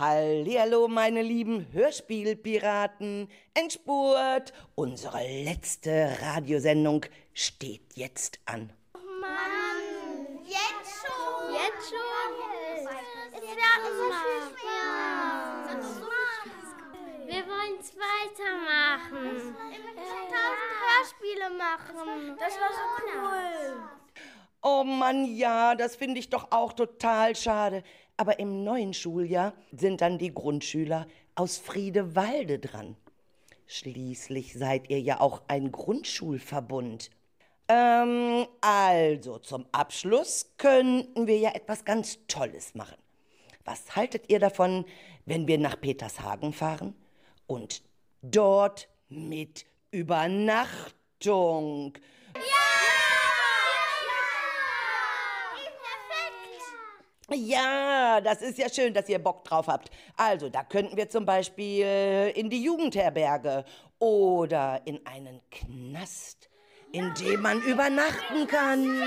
[0.00, 3.28] Hallihallo, meine lieben Hörspielpiraten.
[3.52, 4.54] Endspurt.
[4.74, 8.72] Unsere letzte Radiosendung steht jetzt an.
[8.94, 11.52] Mann, jetzt schon?
[11.52, 12.32] Jetzt schon?
[13.30, 15.68] Es wird so viel Spaß.
[17.26, 19.54] Wir wollen es weitermachen.
[20.30, 22.38] Tausend Hörspiele machen.
[22.38, 22.86] Das war so
[23.18, 23.90] cool.
[24.62, 27.82] Oh Mann, ja, das finde ich doch auch total schade.
[28.20, 32.94] Aber im neuen Schuljahr sind dann die Grundschüler aus Friedewalde dran.
[33.66, 37.08] Schließlich seid ihr ja auch ein Grundschulverbund.
[37.68, 42.98] Ähm, also zum Abschluss könnten wir ja etwas ganz Tolles machen.
[43.64, 44.84] Was haltet ihr davon,
[45.24, 46.94] wenn wir nach Petershagen fahren
[47.46, 47.82] und
[48.20, 51.94] dort mit Übernachtung?
[52.34, 52.69] Ja,
[57.30, 59.90] das ist ja schön, dass ihr Bock drauf habt.
[60.16, 63.64] Also, da könnten wir zum Beispiel in die Jugendherberge
[63.98, 66.48] oder in einen Knast,
[66.92, 69.00] in dem man übernachten kann.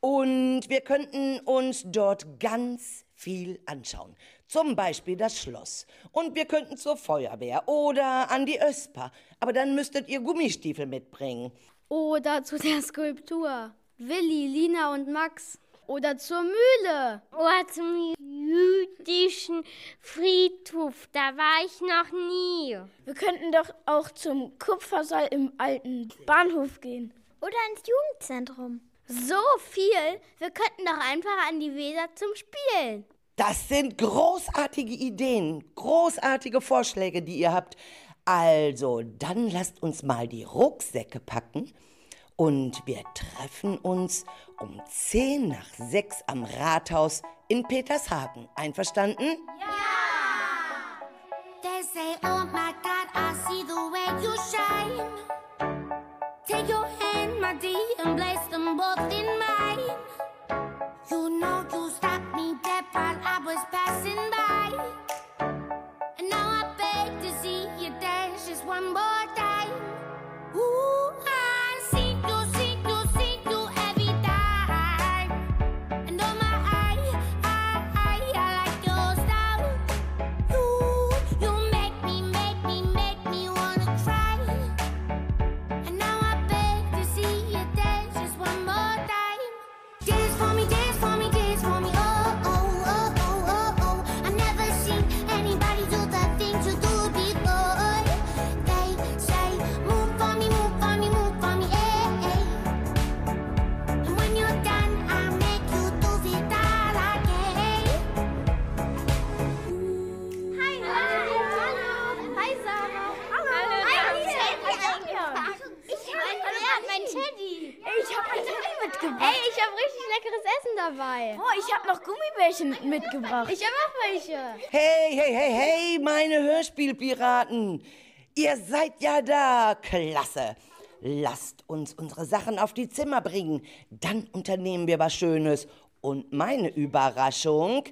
[0.00, 4.14] Und wir könnten uns dort ganz viel anschauen.
[4.46, 5.86] Zum Beispiel das Schloss.
[6.12, 9.10] Und wir könnten zur Feuerwehr oder an die Ösper.
[9.40, 11.50] Aber dann müsstet ihr Gummistiefel mitbringen.
[11.88, 13.74] Oder zu der Skulptur.
[13.98, 15.58] Willi, Lina und Max.
[15.88, 17.22] Oder zur Mühle.
[17.32, 19.64] Oder zum jüdischen
[20.00, 21.08] Friedhof.
[21.12, 22.78] Da war ich noch nie.
[23.04, 27.12] Wir könnten doch auch zum Kupfersaal im alten Bahnhof gehen.
[27.40, 28.80] Oder ins Jugendzentrum.
[29.08, 30.20] So viel.
[30.38, 33.04] Wir könnten doch einfach an die Weser zum Spielen.
[33.34, 37.76] Das sind großartige Ideen, großartige Vorschläge, die ihr habt.
[38.24, 41.72] Also, dann lasst uns mal die Rucksäcke packen
[42.38, 44.24] und wir treffen uns
[44.60, 48.48] um 10 nach 6 am Rathaus in Petershagen.
[48.54, 49.36] Einverstanden?
[51.62, 55.04] They say, oh my God, I see the way you shine.
[56.46, 59.90] Take your hand, my dear, and place them both in mine.
[61.10, 64.37] You know you stopped me dead while I was passing by.
[119.20, 121.36] Ey, ich habe richtig leckeres Essen dabei.
[121.38, 123.50] Oh, ich habe noch Gummibärchen mitgebracht.
[123.52, 124.38] Ich habe auch welche.
[124.70, 127.82] Hey, hey, hey, hey, meine Hörspielpiraten.
[128.36, 129.74] Ihr seid ja da.
[129.74, 130.56] Klasse.
[131.00, 133.64] Lasst uns unsere Sachen auf die Zimmer bringen.
[133.90, 135.66] Dann unternehmen wir was Schönes.
[136.00, 137.84] Und meine Überraschung,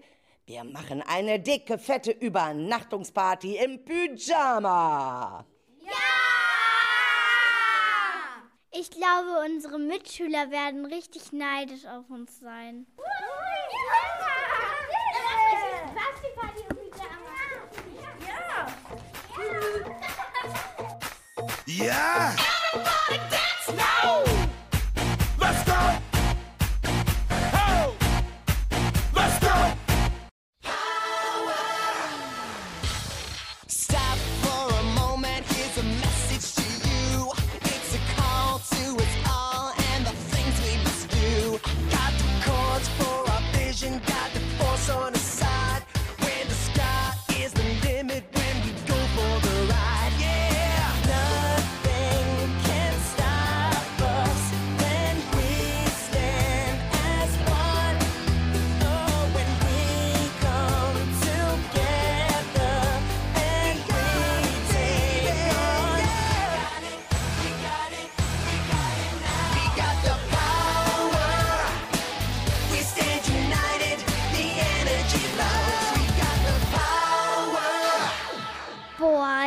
[0.46, 5.44] wir machen eine dicke, fette Übernachtungsparty im Pyjama.
[8.72, 12.86] Ich glaube, unsere Mitschüler werden richtig neidisch auf uns sein.
[21.66, 22.36] Yeah!
[22.36, 22.55] Everybody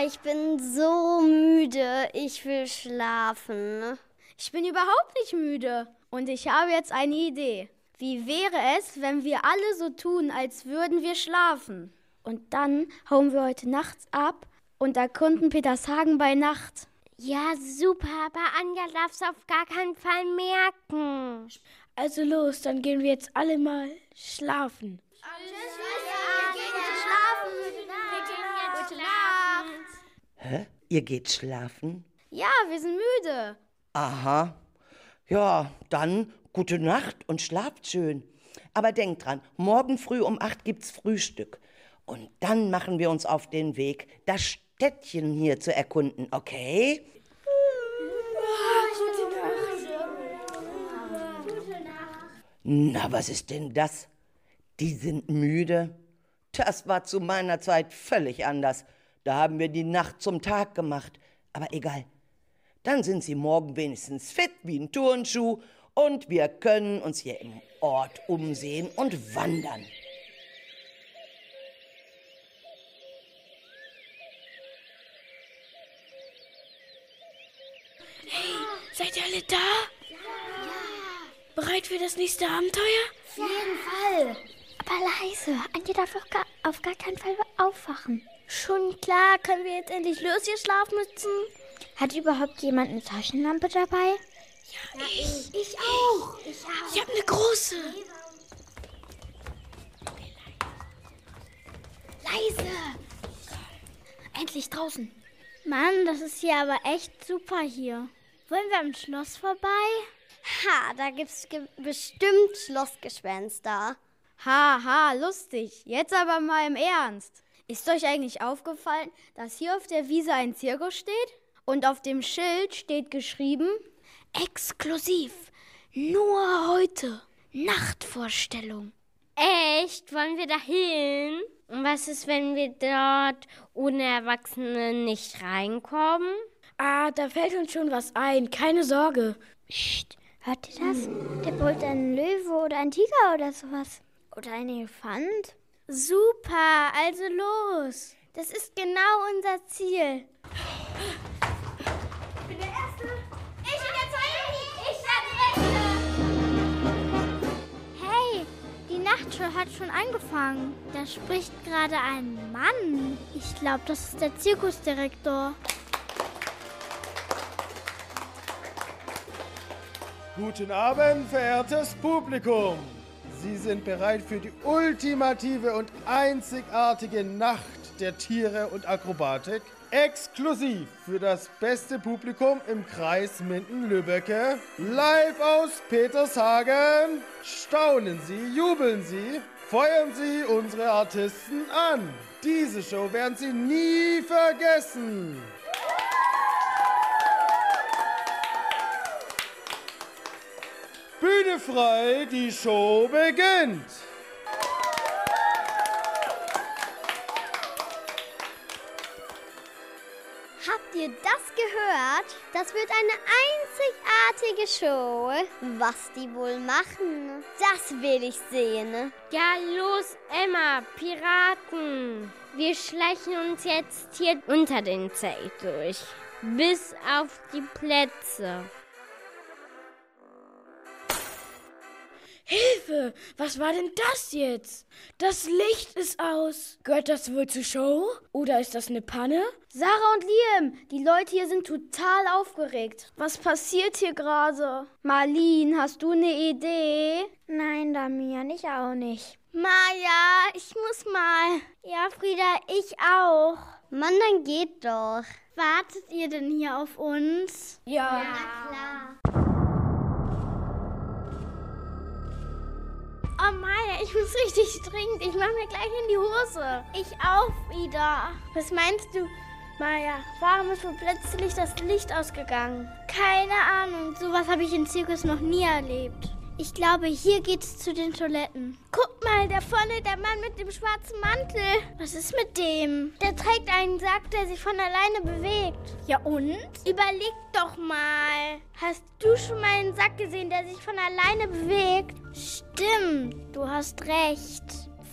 [0.10, 2.10] ich bin so müde.
[2.14, 4.00] Ich will schlafen.
[4.40, 5.88] Ich bin überhaupt nicht müde.
[6.10, 7.70] Und ich habe jetzt eine Idee.
[8.00, 11.94] Wie wäre es, wenn wir alle so tun, als würden wir schlafen?
[12.24, 14.48] Und dann hauen wir heute nachts ab
[14.80, 16.88] und erkunden Petershagen bei Nacht.
[17.18, 21.50] Ja, super, aber Anja darf es auf gar keinen Fall merken.
[21.96, 25.00] Also los, dann gehen wir jetzt alle mal schlafen.
[30.50, 30.66] Hä?
[30.88, 32.04] Ihr geht schlafen?
[32.32, 33.56] Ja, wir sind müde.
[33.94, 34.56] Aha.
[35.28, 38.24] Ja, dann gute Nacht und schlaft schön.
[38.74, 41.60] Aber denkt dran, morgen früh um acht gibt's Frühstück.
[42.06, 47.06] Und dann machen wir uns auf den Weg, das Städtchen hier zu erkunden, okay?
[52.64, 54.08] Na, was ist denn das?
[54.80, 55.96] Die sind müde.
[56.54, 58.84] Das war zu meiner Zeit völlig anders.
[59.24, 61.20] Da haben wir die Nacht zum Tag gemacht.
[61.54, 62.06] Aber egal.
[62.84, 65.62] Dann sind sie morgen wenigstens fit wie ein Turnschuh
[65.94, 69.86] und wir können uns hier im Ort umsehen und wandern.
[78.94, 79.56] Seid ihr alle da?
[80.10, 80.18] Ja.
[81.56, 82.84] Bereit für das nächste Abenteuer?
[83.28, 84.36] Auf jeden Fall.
[84.80, 85.52] Aber leise.
[85.74, 88.29] Anja darf auch gar, auf gar keinen Fall aufwachen.
[88.50, 91.30] Schon klar, können wir jetzt endlich los, ihr Schlafmützen?
[91.98, 94.16] Hat überhaupt jemand eine Taschenlampe dabei?
[94.96, 95.54] Ja, ich.
[95.54, 96.40] Ich auch.
[96.44, 96.94] Ich auch.
[96.94, 97.76] Ich habe eine große.
[102.24, 102.70] Leise.
[104.34, 105.12] Endlich draußen.
[105.66, 108.10] Mann, das ist hier aber echt super hier.
[108.48, 109.68] Wollen wir am Schloss vorbei?
[110.66, 113.96] Ha, da gibt's ge bestimmt Schlossgespenster.
[114.44, 115.84] Ha, ha, lustig.
[115.86, 117.44] Jetzt aber mal im Ernst.
[117.72, 121.14] Ist euch eigentlich aufgefallen, dass hier auf der Wiese ein Zirkus steht?
[121.66, 123.70] Und auf dem Schild steht geschrieben,
[124.34, 125.52] Exklusiv.
[125.94, 127.22] Nur heute.
[127.54, 128.92] Nachtvorstellung.
[129.36, 130.12] Echt?
[130.12, 131.42] Wollen wir da hin?
[131.68, 133.46] Und was ist, wenn wir dort
[133.76, 136.34] ohne Erwachsene nicht reinkommen?
[136.80, 138.50] Ah, da fällt uns schon was ein.
[138.50, 139.36] Keine Sorge.
[139.68, 141.08] Psst, hört ihr das?
[141.46, 144.02] Der brüllt ein Löwe oder ein Tiger oder sowas.
[144.36, 145.56] Oder ein Elefant.
[145.90, 148.16] Super, also los.
[148.34, 149.00] Das ist genau
[149.36, 150.26] unser Ziel.
[158.00, 158.46] Hey,
[158.90, 160.74] die Nachtshow hat schon angefangen.
[160.94, 163.18] Da spricht gerade ein Mann.
[163.34, 165.54] Ich glaube, das ist der Zirkusdirektor.
[170.36, 172.78] Guten Abend, verehrtes Publikum.
[173.42, 177.64] Sie sind bereit für die ultimative und einzigartige Nacht
[178.00, 179.62] der Tiere und Akrobatik?
[179.92, 184.58] Exklusiv für das beste Publikum im Kreis Minden-Lübbecke.
[184.78, 187.22] Live aus Petershagen.
[187.44, 189.40] Staunen Sie, jubeln Sie,
[189.70, 192.14] feuern Sie unsere Artisten an.
[192.44, 195.42] Diese Show werden Sie nie vergessen.
[201.20, 203.92] Bühne frei, die Show beginnt.
[210.66, 212.36] Habt ihr das gehört?
[212.54, 215.32] Das wird eine einzigartige Show.
[215.78, 219.12] Was die wohl machen, das will ich sehen.
[219.32, 222.32] Ja, los, Emma, Piraten.
[222.56, 226.00] Wir schleichen uns jetzt hier unter den Zelt durch.
[226.42, 228.64] Bis auf die Plätze.
[232.50, 233.14] Hilfe!
[233.38, 234.88] Was war denn das jetzt?
[235.20, 236.80] Das Licht ist aus.
[236.84, 238.08] Gehört das wohl zur Show?
[238.32, 239.44] Oder ist das eine Panne?
[239.68, 243.14] Sarah und Liam, die Leute hier sind total aufgeregt.
[243.18, 244.88] Was passiert hier gerade?
[245.04, 247.26] Marlene, hast du eine Idee?
[247.46, 249.38] Nein, Damian, ich auch nicht.
[249.52, 251.60] Maja, ich muss mal.
[251.84, 253.60] Ja, Frieda, ich auch.
[253.92, 255.24] Mann, dann geht doch.
[255.56, 257.80] Wartet ihr denn hier auf uns?
[257.86, 258.24] Ja.
[258.68, 259.49] Klar.
[263.42, 265.22] Oh Maja, ich muss richtig dringend.
[265.22, 266.84] Ich mach mir gleich in die Hose.
[266.94, 268.32] Ich auch wieder.
[268.54, 269.28] Was meinst du,
[269.80, 270.16] Maja?
[270.42, 272.90] Warum ist wohl plötzlich das Licht ausgegangen?
[273.08, 274.14] Keine Ahnung.
[274.20, 276.30] Sowas habe ich in Zirkus noch nie erlebt.
[276.62, 278.78] Ich glaube, hier geht's zu den Toiletten.
[278.92, 281.62] Guck mal, da vorne der Mann mit dem schwarzen Mantel.
[281.98, 283.14] Was ist mit dem?
[283.22, 285.96] Der trägt einen Sack, der sich von alleine bewegt.
[286.06, 286.58] Ja und?
[286.86, 288.60] Überleg doch mal.
[288.76, 292.18] Hast du schon mal einen Sack gesehen, der sich von alleine bewegt?
[292.36, 294.66] Stimmt, du hast recht.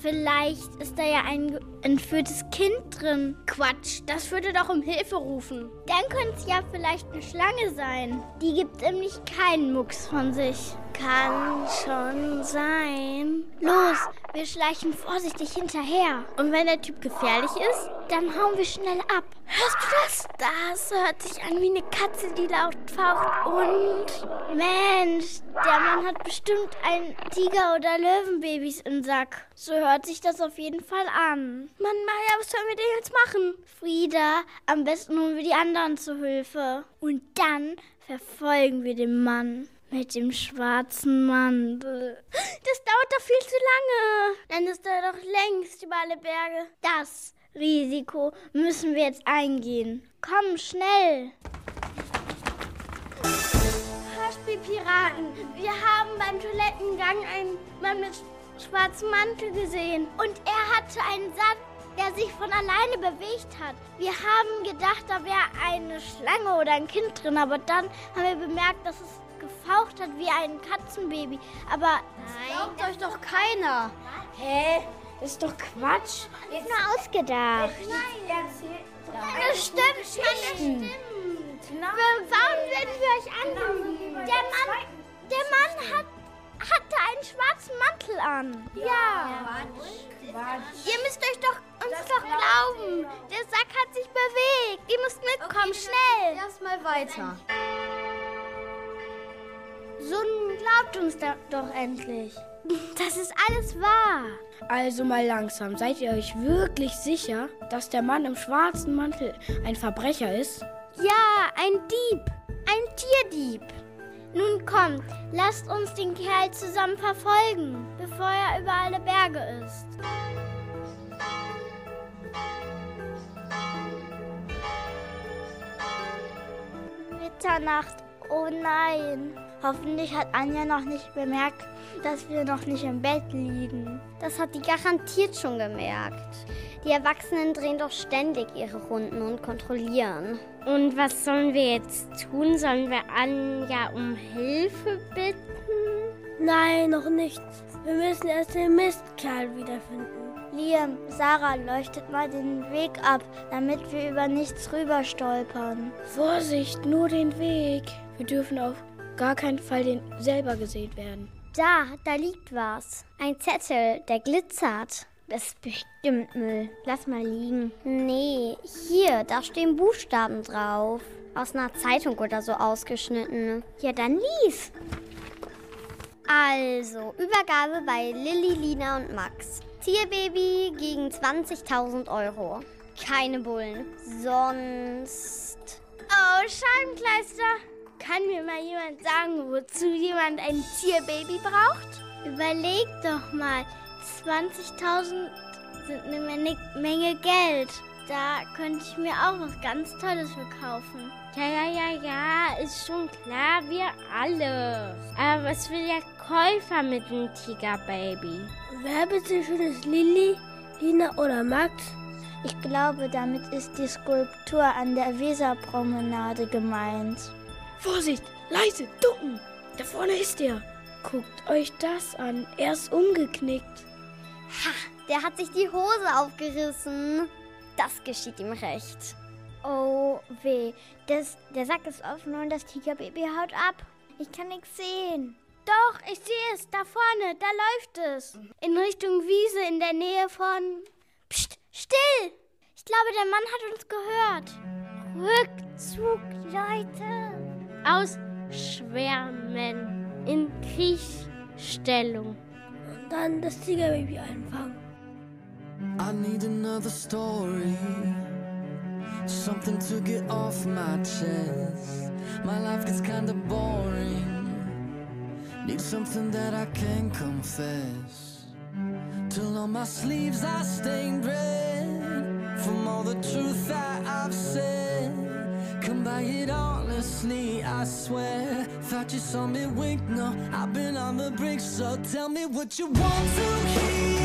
[0.03, 3.37] Vielleicht ist da ja ein entführtes Kind drin.
[3.47, 5.71] Quatsch, das würde doch um Hilfe rufen.
[5.87, 8.21] Dann könnte es ja vielleicht eine Schlange sein.
[8.43, 10.75] Die gibt nämlich keinen Mucks von sich.
[10.93, 13.45] Kann schon sein.
[13.61, 13.99] Los,
[14.33, 16.25] wir schleichen vorsichtig hinterher.
[16.39, 17.91] Und wenn der Typ gefährlich ist?
[18.09, 19.25] Dann hauen wir schnell ab.
[19.45, 20.29] Hörst du das?
[20.39, 23.47] Das hört sich an wie eine Katze, die laut faucht.
[23.47, 29.47] Und Mensch, der Mann hat bestimmt ein Tiger- oder Löwenbabys im Sack.
[29.55, 31.69] So hört sich das auf jeden Fall an.
[31.79, 33.55] Mann, Maja, was sollen wir denn jetzt machen?
[33.79, 36.85] Frieda, am besten holen wir die anderen zu Hilfe.
[37.01, 42.23] Und dann verfolgen wir den Mann mit dem schwarzen Mantel.
[42.33, 44.37] Das dauert doch viel zu lange.
[44.49, 46.67] Dann ist er doch längst über alle Berge.
[46.81, 50.03] Das Risiko müssen wir jetzt eingehen.
[50.23, 51.33] Komm, schnell.
[54.17, 58.15] Hörspielpiraten, wir haben beim Toilettengang einen Mann mit
[58.59, 60.07] schwarzem Mantel gesehen.
[60.19, 61.66] Und er hatte einen Satz,
[61.97, 63.75] der sich von alleine bewegt hat.
[63.99, 68.37] Wir haben gedacht, da wäre eine Schlange oder ein Kind drin, aber dann haben wir
[68.47, 71.39] bemerkt, dass es gefaucht hat wie ein Katzenbaby.
[71.73, 72.01] Aber
[72.49, 73.91] Glaubt euch doch keiner.
[74.37, 74.83] Hä?
[75.21, 76.27] Das ist doch Quatsch.
[76.51, 77.71] ist nur ausgedacht.
[79.49, 80.91] Das stimmt, das stimmt.
[81.71, 84.15] Warum werden wir euch anlügen?
[84.15, 84.87] Der Mann,
[85.31, 86.07] der Mann hat,
[86.71, 88.71] hatte einen schwarzen Mantel an.
[88.75, 89.67] Ja.
[90.25, 93.07] Ihr müsst euch doch uns doch glauben.
[93.31, 94.91] Der Sack hat sich bewegt.
[94.91, 96.37] Ihr müsst mitkommen, schnell.
[96.37, 97.37] Erstmal weiter.
[100.01, 100.17] So
[100.59, 102.35] glaubt uns da doch endlich.
[102.99, 104.25] Das ist alles wahr.
[104.69, 105.77] Also mal langsam.
[105.77, 110.63] Seid ihr euch wirklich sicher, dass der Mann im schwarzen Mantel ein Verbrecher ist?
[110.97, 112.25] Ja, ein Dieb.
[112.49, 113.63] Ein Tierdieb.
[114.37, 115.03] Nun kommt,
[115.33, 119.87] lasst uns den Kerl zusammen verfolgen, bevor er über alle Berge ist.
[127.19, 127.97] Mitternacht.
[128.29, 129.33] Oh nein.
[129.63, 131.67] Hoffentlich hat Anja noch nicht bemerkt,
[132.03, 134.03] dass wir noch nicht im Bett liegen.
[134.21, 136.47] Das hat die garantiert schon gemerkt.
[136.87, 140.39] Die Erwachsenen drehen doch ständig ihre Runden und kontrollieren.
[140.67, 142.57] Und was sollen wir jetzt tun?
[142.59, 145.37] Sollen wir Anja um Hilfe bitten?
[146.39, 147.43] Nein, noch nicht.
[147.85, 150.27] Wir müssen erst den Mistkerl wiederfinden.
[150.53, 155.91] Liam, Sarah, leuchtet mal den Weg ab, damit wir über nichts rüber stolpern.
[156.15, 157.83] Vorsicht, nur den Weg.
[158.17, 158.77] Wir dürfen auf
[159.17, 161.29] gar keinen Fall den selber gesehen werden.
[161.57, 163.05] Da, da liegt was.
[163.19, 165.09] Ein Zettel, der glitzert.
[165.29, 166.71] Das ist bestimmt Müll.
[166.85, 167.73] Lass mal liegen.
[167.83, 168.57] Nee,
[168.89, 171.03] hier, da stehen Buchstaben drauf.
[171.35, 173.65] Aus einer Zeitung oder so ausgeschnitten.
[173.81, 174.71] Ja, dann lies.
[176.29, 179.61] Also, Übergabe bei Lilly, Lina und Max.
[179.85, 182.61] Tierbaby gegen 20.000 Euro.
[183.05, 183.85] Keine Bullen.
[184.23, 185.81] Sonst.
[186.09, 187.43] Oh, Scheibenkleister.
[187.99, 192.01] Kann mir mal jemand sagen, wozu jemand ein Tierbaby braucht?
[192.25, 193.65] Überleg doch mal.
[194.25, 195.29] 20.000
[195.87, 197.71] sind eine Menge, Menge Geld.
[198.09, 201.11] Da könnte ich mir auch was ganz Tolles für kaufen.
[201.37, 204.95] Ja, ja, ja, ja, ist schon klar, wir alle.
[205.19, 208.41] Aber was will der Käufer mit dem Tigerbaby?
[208.83, 210.37] Wer bitte schön ist Lilly,
[210.81, 211.73] Lina oder Max?
[212.45, 217.19] Ich glaube, damit ist die Skulptur an der Weserpromenade gemeint.
[217.81, 219.41] Vorsicht, leise, ducken.
[219.77, 220.63] Da vorne ist er.
[221.03, 222.47] Guckt euch das an.
[222.57, 223.86] Er ist umgeknickt.
[224.49, 224.71] Ha,
[225.09, 227.29] der hat sich die Hose aufgerissen.
[227.77, 229.17] Das geschieht ihm recht.
[229.65, 230.73] Oh weh,
[231.07, 233.75] das, der Sack ist offen und das Tigerbaby haut ab.
[234.19, 235.37] Ich kann nichts sehen.
[235.67, 236.71] Doch, ich sehe es.
[236.71, 238.39] Da vorne, da läuft es.
[238.61, 240.85] In Richtung Wiese in der Nähe von...
[241.29, 242.33] Psst, still!
[242.77, 244.53] Ich glaube, der Mann hat uns gehört.
[245.17, 246.21] Rückzug,
[246.53, 247.11] Leute.
[248.49, 249.67] Ausschwärmen.
[250.27, 252.37] In Kriechstellung.
[253.09, 253.57] Dann das
[254.19, 254.75] einfangen.
[255.99, 257.77] I need another story.
[259.27, 262.11] Something to get off my chest.
[262.45, 264.25] My life gets kinda boring.
[265.67, 268.47] Need something that I can confess.
[269.29, 272.59] Till on my sleeves I stained red.
[272.59, 274.86] From all the truth that I've said.
[275.87, 278.65] Come by it honestly, I swear.
[278.91, 281.61] Thought you saw me wink, no, I've been on the brink.
[281.61, 284.16] So tell me what you want to hear.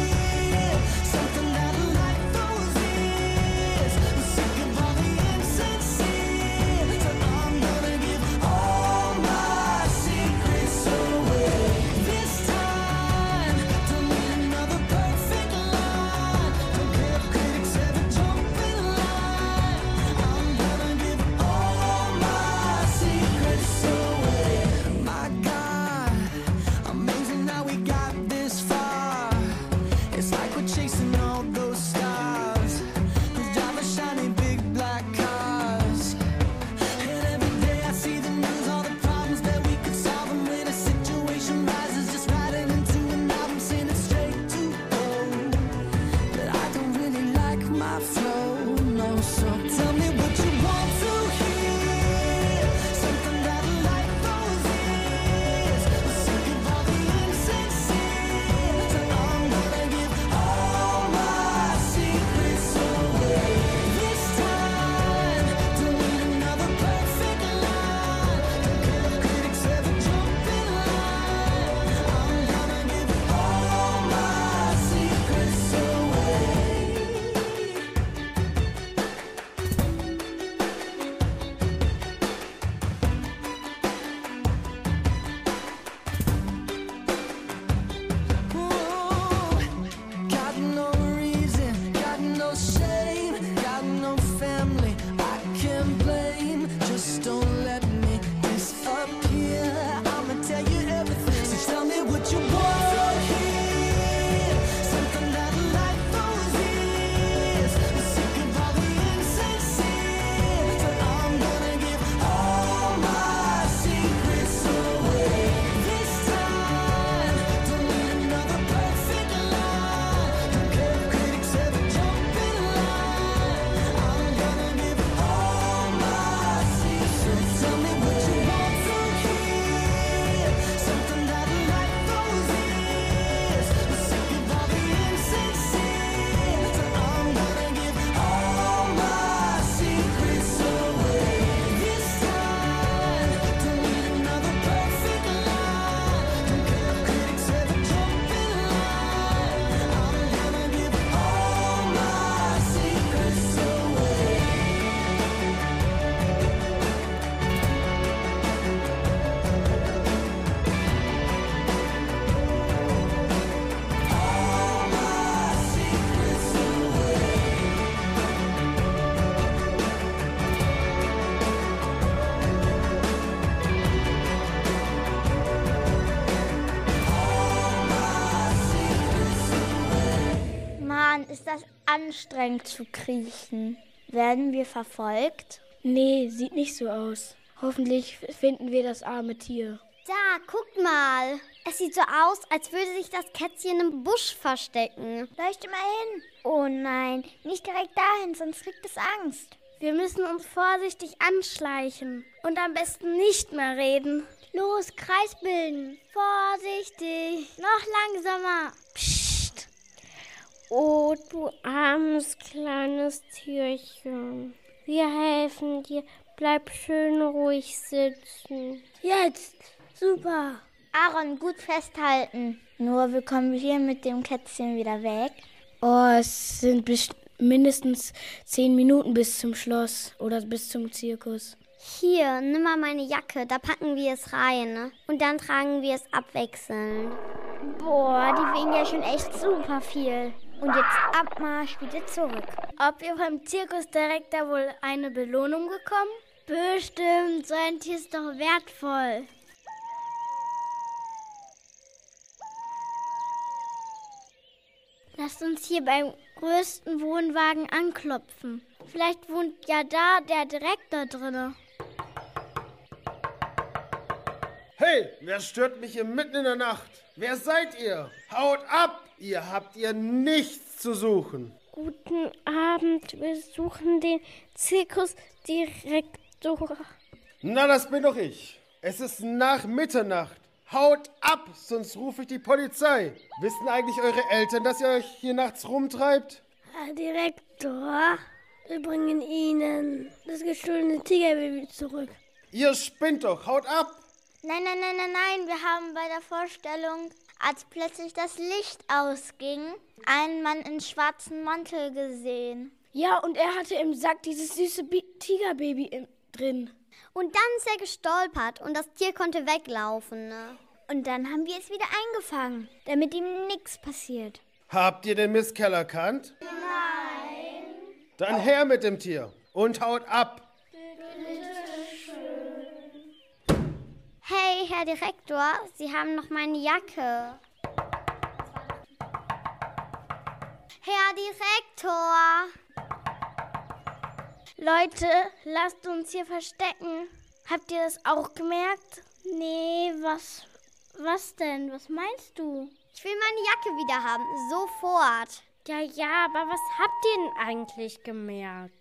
[182.11, 183.77] Anstrengend zu kriechen.
[184.09, 185.61] Werden wir verfolgt?
[185.81, 187.35] Nee, sieht nicht so aus.
[187.61, 189.79] Hoffentlich finden wir das arme Tier.
[190.05, 191.39] Da, guckt mal.
[191.65, 195.29] Es sieht so aus, als würde sich das Kätzchen im Busch verstecken.
[195.37, 196.23] Leuchte mal hin.
[196.43, 199.55] Oh nein, nicht direkt dahin, sonst kriegt es Angst.
[199.79, 204.27] Wir müssen uns vorsichtig anschleichen und am besten nicht mehr reden.
[204.51, 205.97] Los, Kreis bilden.
[206.11, 207.47] Vorsichtig.
[207.57, 208.73] Noch langsamer.
[208.95, 209.20] Psst.
[210.73, 214.53] Oh, du armes kleines Tierchen.
[214.85, 216.01] Wir helfen dir.
[216.37, 218.81] Bleib schön ruhig sitzen.
[219.01, 219.57] Jetzt!
[219.93, 220.61] Super!
[220.93, 222.61] Aaron, gut festhalten.
[222.77, 225.33] Nur, wir kommen hier mit dem Kätzchen wieder weg.
[225.81, 228.13] Oh, es sind bis mindestens
[228.45, 231.57] zehn Minuten bis zum Schloss oder bis zum Zirkus.
[231.99, 234.73] Hier, nimm mal meine Jacke, da packen wir es rein.
[234.73, 234.91] ne?
[235.07, 237.11] Und dann tragen wir es abwechselnd.
[237.77, 240.31] Boah, die wiegen ja schon echt super viel.
[240.61, 242.45] Und jetzt Abmarsch wieder zurück.
[242.77, 246.11] Ob wir beim Zirkusdirektor wohl eine Belohnung bekommen?
[246.45, 249.27] Bestimmt, so ein Tier ist doch wertvoll.
[255.17, 258.63] Lasst uns hier beim größten Wohnwagen anklopfen.
[258.91, 261.55] Vielleicht wohnt ja da der Direktor drinne.
[264.75, 266.89] Hey, wer stört mich hier mitten in der Nacht?
[267.15, 268.11] Wer seid ihr?
[268.31, 269.10] Haut ab!
[269.21, 271.51] Ihr habt ihr nichts zu suchen.
[271.71, 274.19] Guten Abend, wir suchen den
[274.55, 276.75] Zirkusdirektor.
[277.43, 278.59] Na, das bin doch ich.
[278.81, 280.37] Es ist nach Mitternacht.
[280.71, 283.13] Haut ab, sonst rufe ich die Polizei.
[283.41, 286.41] Wissen eigentlich eure Eltern, dass ihr euch hier nachts rumtreibt?
[286.73, 288.17] Herr Direktor,
[288.69, 292.09] wir bringen Ihnen das gestohlene Tigerbaby zurück.
[292.51, 294.01] Ihr spinnt doch, haut ab!
[294.43, 295.45] Nein, nein, nein, nein, nein.
[295.45, 297.11] Wir haben bei der Vorstellung,
[297.47, 299.61] als plötzlich das Licht ausging,
[300.05, 302.71] einen Mann in schwarzen Mantel gesehen.
[302.93, 306.69] Ja, und er hatte im Sack dieses süße Bi Tigerbaby im, drin.
[307.13, 310.29] Und dann ist er gestolpert und das Tier konnte weglaufen.
[310.29, 310.57] Ne?
[310.89, 314.41] Und dann haben wir es wieder eingefangen, damit ihm nichts passiert.
[314.69, 316.33] Habt ihr den Mistkerl erkannt?
[316.41, 317.65] Nein.
[318.17, 320.50] Dann her mit dem Tier und haut ab.
[324.23, 327.39] Hey, Herr Direktor, Sie haben noch meine Jacke.
[330.81, 332.45] Herr Direktor.
[334.57, 335.07] Leute,
[335.43, 337.09] lasst uns hier verstecken.
[337.49, 339.03] Habt ihr das auch gemerkt?
[339.25, 340.45] Nee, was.
[340.99, 341.71] Was denn?
[341.71, 342.69] Was meinst du?
[342.93, 344.23] Ich will meine Jacke wieder haben.
[344.51, 345.43] Sofort.
[345.67, 348.80] Ja, ja, aber was habt ihr denn eigentlich gemerkt?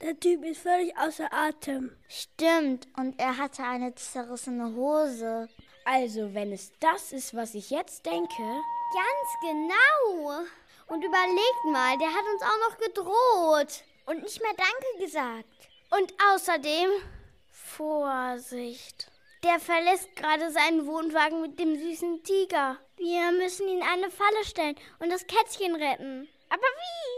[0.00, 1.90] Der Typ ist völlig außer Atem.
[2.08, 5.48] Stimmt, und er hatte eine zerrissene Hose.
[5.84, 8.42] Also, wenn es das ist, was ich jetzt denke.
[8.94, 10.42] Ganz genau.
[10.86, 13.84] Und überlegt mal, der hat uns auch noch gedroht.
[14.06, 15.68] Und nicht mehr Danke gesagt.
[15.90, 16.90] Und außerdem,
[17.50, 19.10] Vorsicht.
[19.42, 22.78] Der verlässt gerade seinen Wohnwagen mit dem süßen Tiger.
[22.96, 26.28] Wir müssen ihn eine Falle stellen und das Kätzchen retten.
[26.50, 27.17] Aber wie?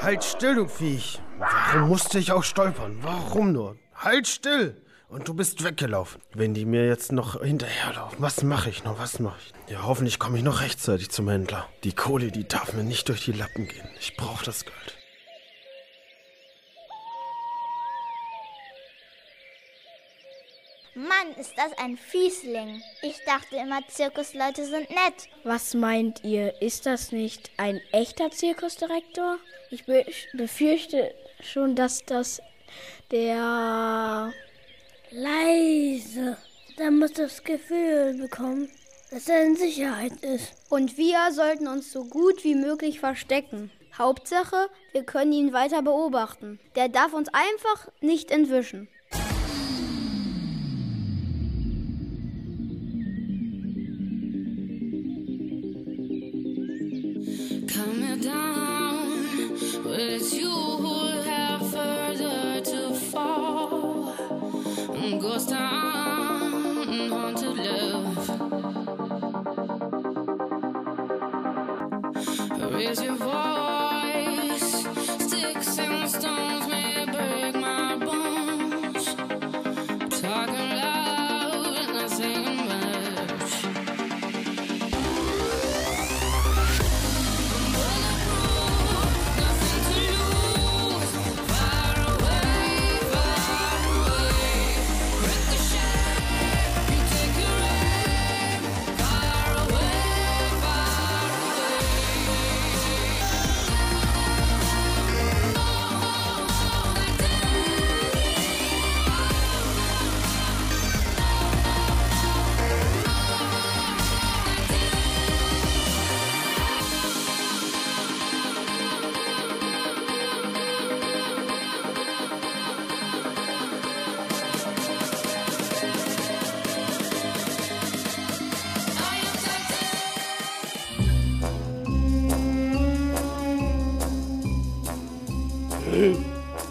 [0.00, 1.20] Halt still, du Viech.
[1.38, 2.98] Warum musste ich auch stolpern?
[3.02, 3.76] Warum nur?
[3.94, 4.80] Halt still!
[5.08, 6.20] Und du bist weggelaufen.
[6.34, 8.98] Wenn die mir jetzt noch hinterherlaufen, was mache ich noch?
[8.98, 9.72] Was mache ich?
[9.72, 11.66] Ja, hoffentlich komme ich noch rechtzeitig zum Händler.
[11.84, 13.88] Die Kohle, die darf mir nicht durch die Lappen gehen.
[13.98, 14.97] Ich brauche das Geld.
[20.98, 22.82] Mann, ist das ein Fiesling.
[23.02, 25.28] Ich dachte immer, Zirkusleute sind nett.
[25.44, 26.60] Was meint ihr?
[26.60, 29.38] Ist das nicht ein echter Zirkusdirektor?
[29.70, 32.42] Ich be befürchte schon, dass das
[33.12, 34.32] der.
[35.10, 36.36] Leise.
[36.76, 38.68] Da muss das Gefühl bekommen,
[39.12, 40.52] dass er in Sicherheit ist.
[40.68, 43.70] Und wir sollten uns so gut wie möglich verstecken.
[43.96, 46.58] Hauptsache, wir können ihn weiter beobachten.
[46.74, 48.88] Der darf uns einfach nicht entwischen.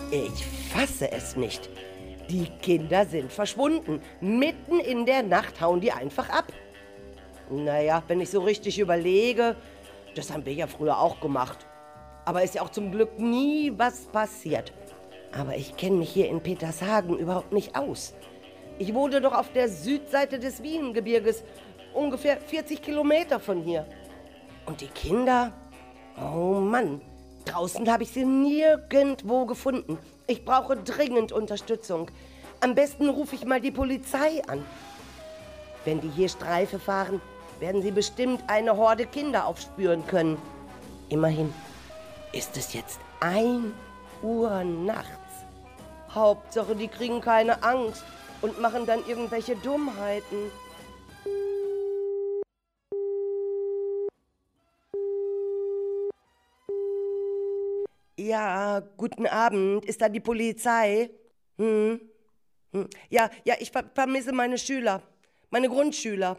[0.09, 1.69] Ich fasse es nicht.
[2.29, 4.01] Die Kinder sind verschwunden.
[4.21, 6.53] Mitten in der Nacht hauen die einfach ab.
[7.49, 9.57] Naja, wenn ich so richtig überlege,
[10.15, 11.65] das haben wir ja früher auch gemacht.
[12.23, 14.71] Aber ist ja auch zum Glück nie was passiert.
[15.37, 18.13] Aber ich kenne mich hier in Petershagen überhaupt nicht aus.
[18.79, 21.43] Ich wohne doch auf der Südseite des Wiehengebirges,
[21.93, 23.85] ungefähr 40 Kilometer von hier.
[24.65, 25.51] Und die Kinder?
[26.17, 27.01] Oh Mann,
[27.47, 29.97] draußen habe ich sie nirgendwo gefunden.
[30.27, 32.09] Ich brauche dringend Unterstützung.
[32.59, 34.65] Am besten rufe ich mal die Polizei an.
[35.85, 37.21] Wenn die hier Streife fahren,
[37.59, 40.37] werden sie bestimmt eine Horde Kinder aufspüren können.
[41.09, 41.53] Immerhin
[42.33, 43.73] ist es jetzt ein
[44.21, 45.07] Uhr nachts.
[46.13, 48.03] Hauptsache, die kriegen keine Angst
[48.41, 50.51] und machen dann irgendwelche Dummheiten.
[58.19, 59.85] Ja, guten Abend.
[59.85, 61.11] Ist da die Polizei?
[61.57, 62.01] Hm?
[62.73, 62.89] Hm.
[63.09, 65.03] Ja, ja, ich ver vermisse meine Schüler,
[65.51, 66.37] meine Grundschüler.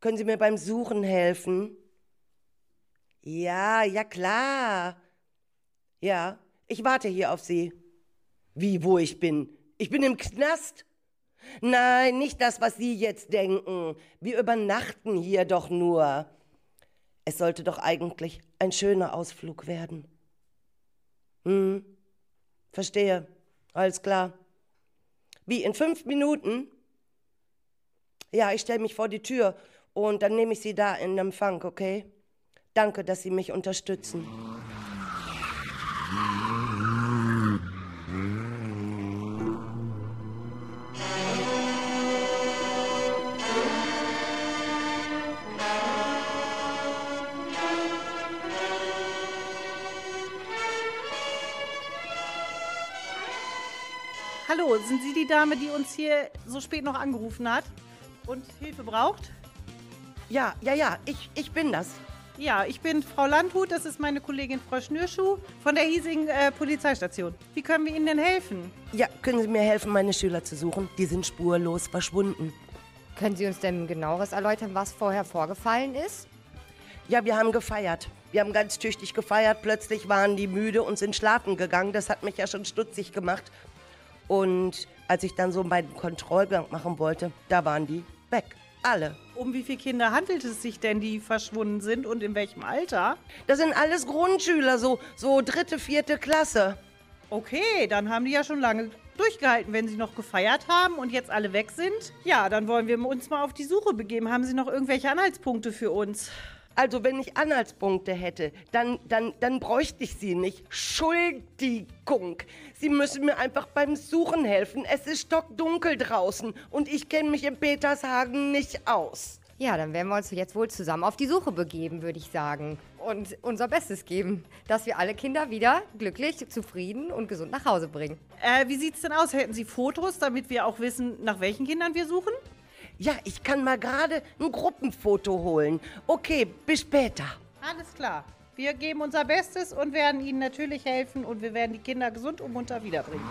[0.00, 1.76] Können Sie mir beim Suchen helfen?
[3.22, 5.00] Ja, ja klar.
[6.00, 7.72] Ja, ich warte hier auf Sie.
[8.54, 9.48] Wie, wo ich bin?
[9.78, 10.84] Ich bin im Knast?
[11.60, 13.96] Nein, nicht das, was Sie jetzt denken.
[14.20, 16.26] Wir übernachten hier doch nur.
[17.24, 20.11] Es sollte doch eigentlich ein schöner Ausflug werden.
[21.44, 21.84] Hm,
[22.72, 23.26] verstehe.
[23.72, 24.32] Alles klar.
[25.46, 26.68] Wie, in fünf Minuten?
[28.32, 29.56] Ja, ich stelle mich vor die Tür
[29.92, 32.06] und dann nehme ich Sie da in Empfang, okay?
[32.74, 34.26] Danke, dass Sie mich unterstützen.
[54.88, 57.64] Sind Sie die Dame, die uns hier so spät noch angerufen hat
[58.26, 59.30] und Hilfe braucht?
[60.28, 61.88] Ja, ja, ja, ich, ich bin das.
[62.38, 66.50] Ja, ich bin Frau Landhut, das ist meine Kollegin Frau Schnürschuh von der hiesigen äh,
[66.50, 67.34] Polizeistation.
[67.54, 68.72] Wie können wir Ihnen denn helfen?
[68.92, 70.88] Ja, können Sie mir helfen, meine Schüler zu suchen?
[70.96, 72.52] Die sind spurlos verschwunden.
[73.18, 76.26] Können Sie uns denn genaueres erläutern, was vorher vorgefallen ist?
[77.08, 78.08] Ja, wir haben gefeiert.
[78.32, 79.58] Wir haben ganz tüchtig gefeiert.
[79.60, 81.92] Plötzlich waren die müde und sind schlafen gegangen.
[81.92, 83.52] Das hat mich ja schon stutzig gemacht.
[84.32, 88.56] Und als ich dann so meinen Kontrollgang machen wollte, da waren die weg.
[88.82, 89.14] Alle.
[89.34, 93.18] Um wie viele Kinder handelt es sich denn, die verschwunden sind und in welchem Alter?
[93.46, 96.78] Das sind alles Grundschüler, so, so dritte, vierte Klasse.
[97.28, 101.28] Okay, dann haben die ja schon lange durchgehalten, wenn sie noch gefeiert haben und jetzt
[101.28, 102.14] alle weg sind.
[102.24, 104.32] Ja, dann wollen wir uns mal auf die Suche begeben.
[104.32, 106.30] Haben Sie noch irgendwelche Anhaltspunkte für uns?
[106.74, 110.64] Also, wenn ich Anhaltspunkte hätte, dann, dann, dann bräuchte ich sie nicht.
[110.68, 112.38] Schuldigung.
[112.74, 114.84] Sie müssen mir einfach beim Suchen helfen.
[114.84, 119.40] Es ist stockdunkel draußen und ich kenne mich in Petershagen nicht aus.
[119.58, 122.78] Ja, dann werden wir uns jetzt wohl zusammen auf die Suche begeben, würde ich sagen.
[122.98, 127.86] Und unser Bestes geben, dass wir alle Kinder wieder glücklich, zufrieden und gesund nach Hause
[127.86, 128.18] bringen.
[128.42, 129.32] Äh, wie sieht's denn aus?
[129.32, 132.32] Hätten Sie Fotos, damit wir auch wissen, nach welchen Kindern wir suchen?
[133.02, 135.80] Ja, ich kann mal gerade ein Gruppenfoto holen.
[136.06, 137.24] Okay, bis später.
[137.60, 138.24] Alles klar.
[138.54, 142.40] Wir geben unser Bestes und werden Ihnen natürlich helfen und wir werden die Kinder gesund
[142.40, 143.24] und munter wiederbringen.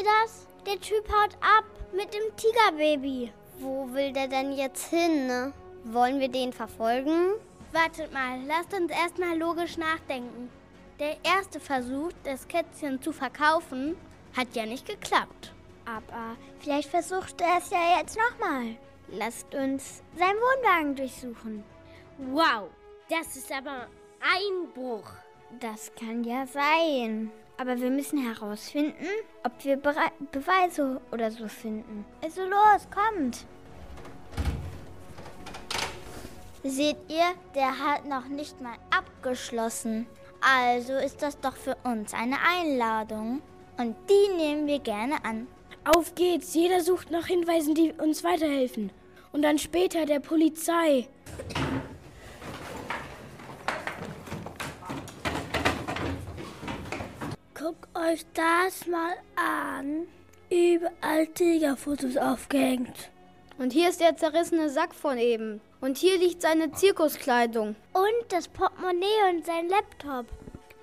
[0.00, 0.46] Ihr das?
[0.66, 3.32] Der Typ haut ab mit dem Tigerbaby.
[3.58, 5.26] Wo will der denn jetzt hin?
[5.26, 5.52] Ne?
[5.84, 7.34] Wollen wir den verfolgen?
[7.72, 10.50] Wartet mal, lasst uns erstmal logisch nachdenken.
[10.98, 13.96] Der erste Versuch, das Kätzchen zu verkaufen,
[14.36, 15.52] hat ja nicht geklappt.
[15.84, 18.76] Aber vielleicht versucht er es ja jetzt nochmal.
[19.08, 21.64] Lasst uns seinen Wohnwagen durchsuchen.
[22.18, 22.68] Wow,
[23.08, 23.86] das ist aber
[24.20, 25.10] Einbruch.
[25.58, 27.32] Das kann ja sein.
[27.60, 29.04] Aber wir müssen herausfinden,
[29.44, 32.06] ob wir Bere Beweise oder so finden.
[32.24, 33.44] Also los, kommt.
[36.64, 40.06] Seht ihr, der hat noch nicht mal abgeschlossen.
[40.40, 43.42] Also ist das doch für uns eine Einladung.
[43.76, 45.46] Und die nehmen wir gerne an.
[45.84, 46.54] Auf geht's.
[46.54, 48.90] Jeder sucht nach Hinweisen, die uns weiterhelfen.
[49.32, 51.08] Und dann später der Polizei.
[57.60, 60.06] Guckt euch das mal an.
[60.48, 63.10] Überall Tigerfotos aufgehängt.
[63.58, 65.60] Und hier ist der zerrissene Sack von eben.
[65.82, 67.76] Und hier liegt seine Zirkuskleidung.
[67.92, 70.24] Und das Portemonnaie und sein Laptop.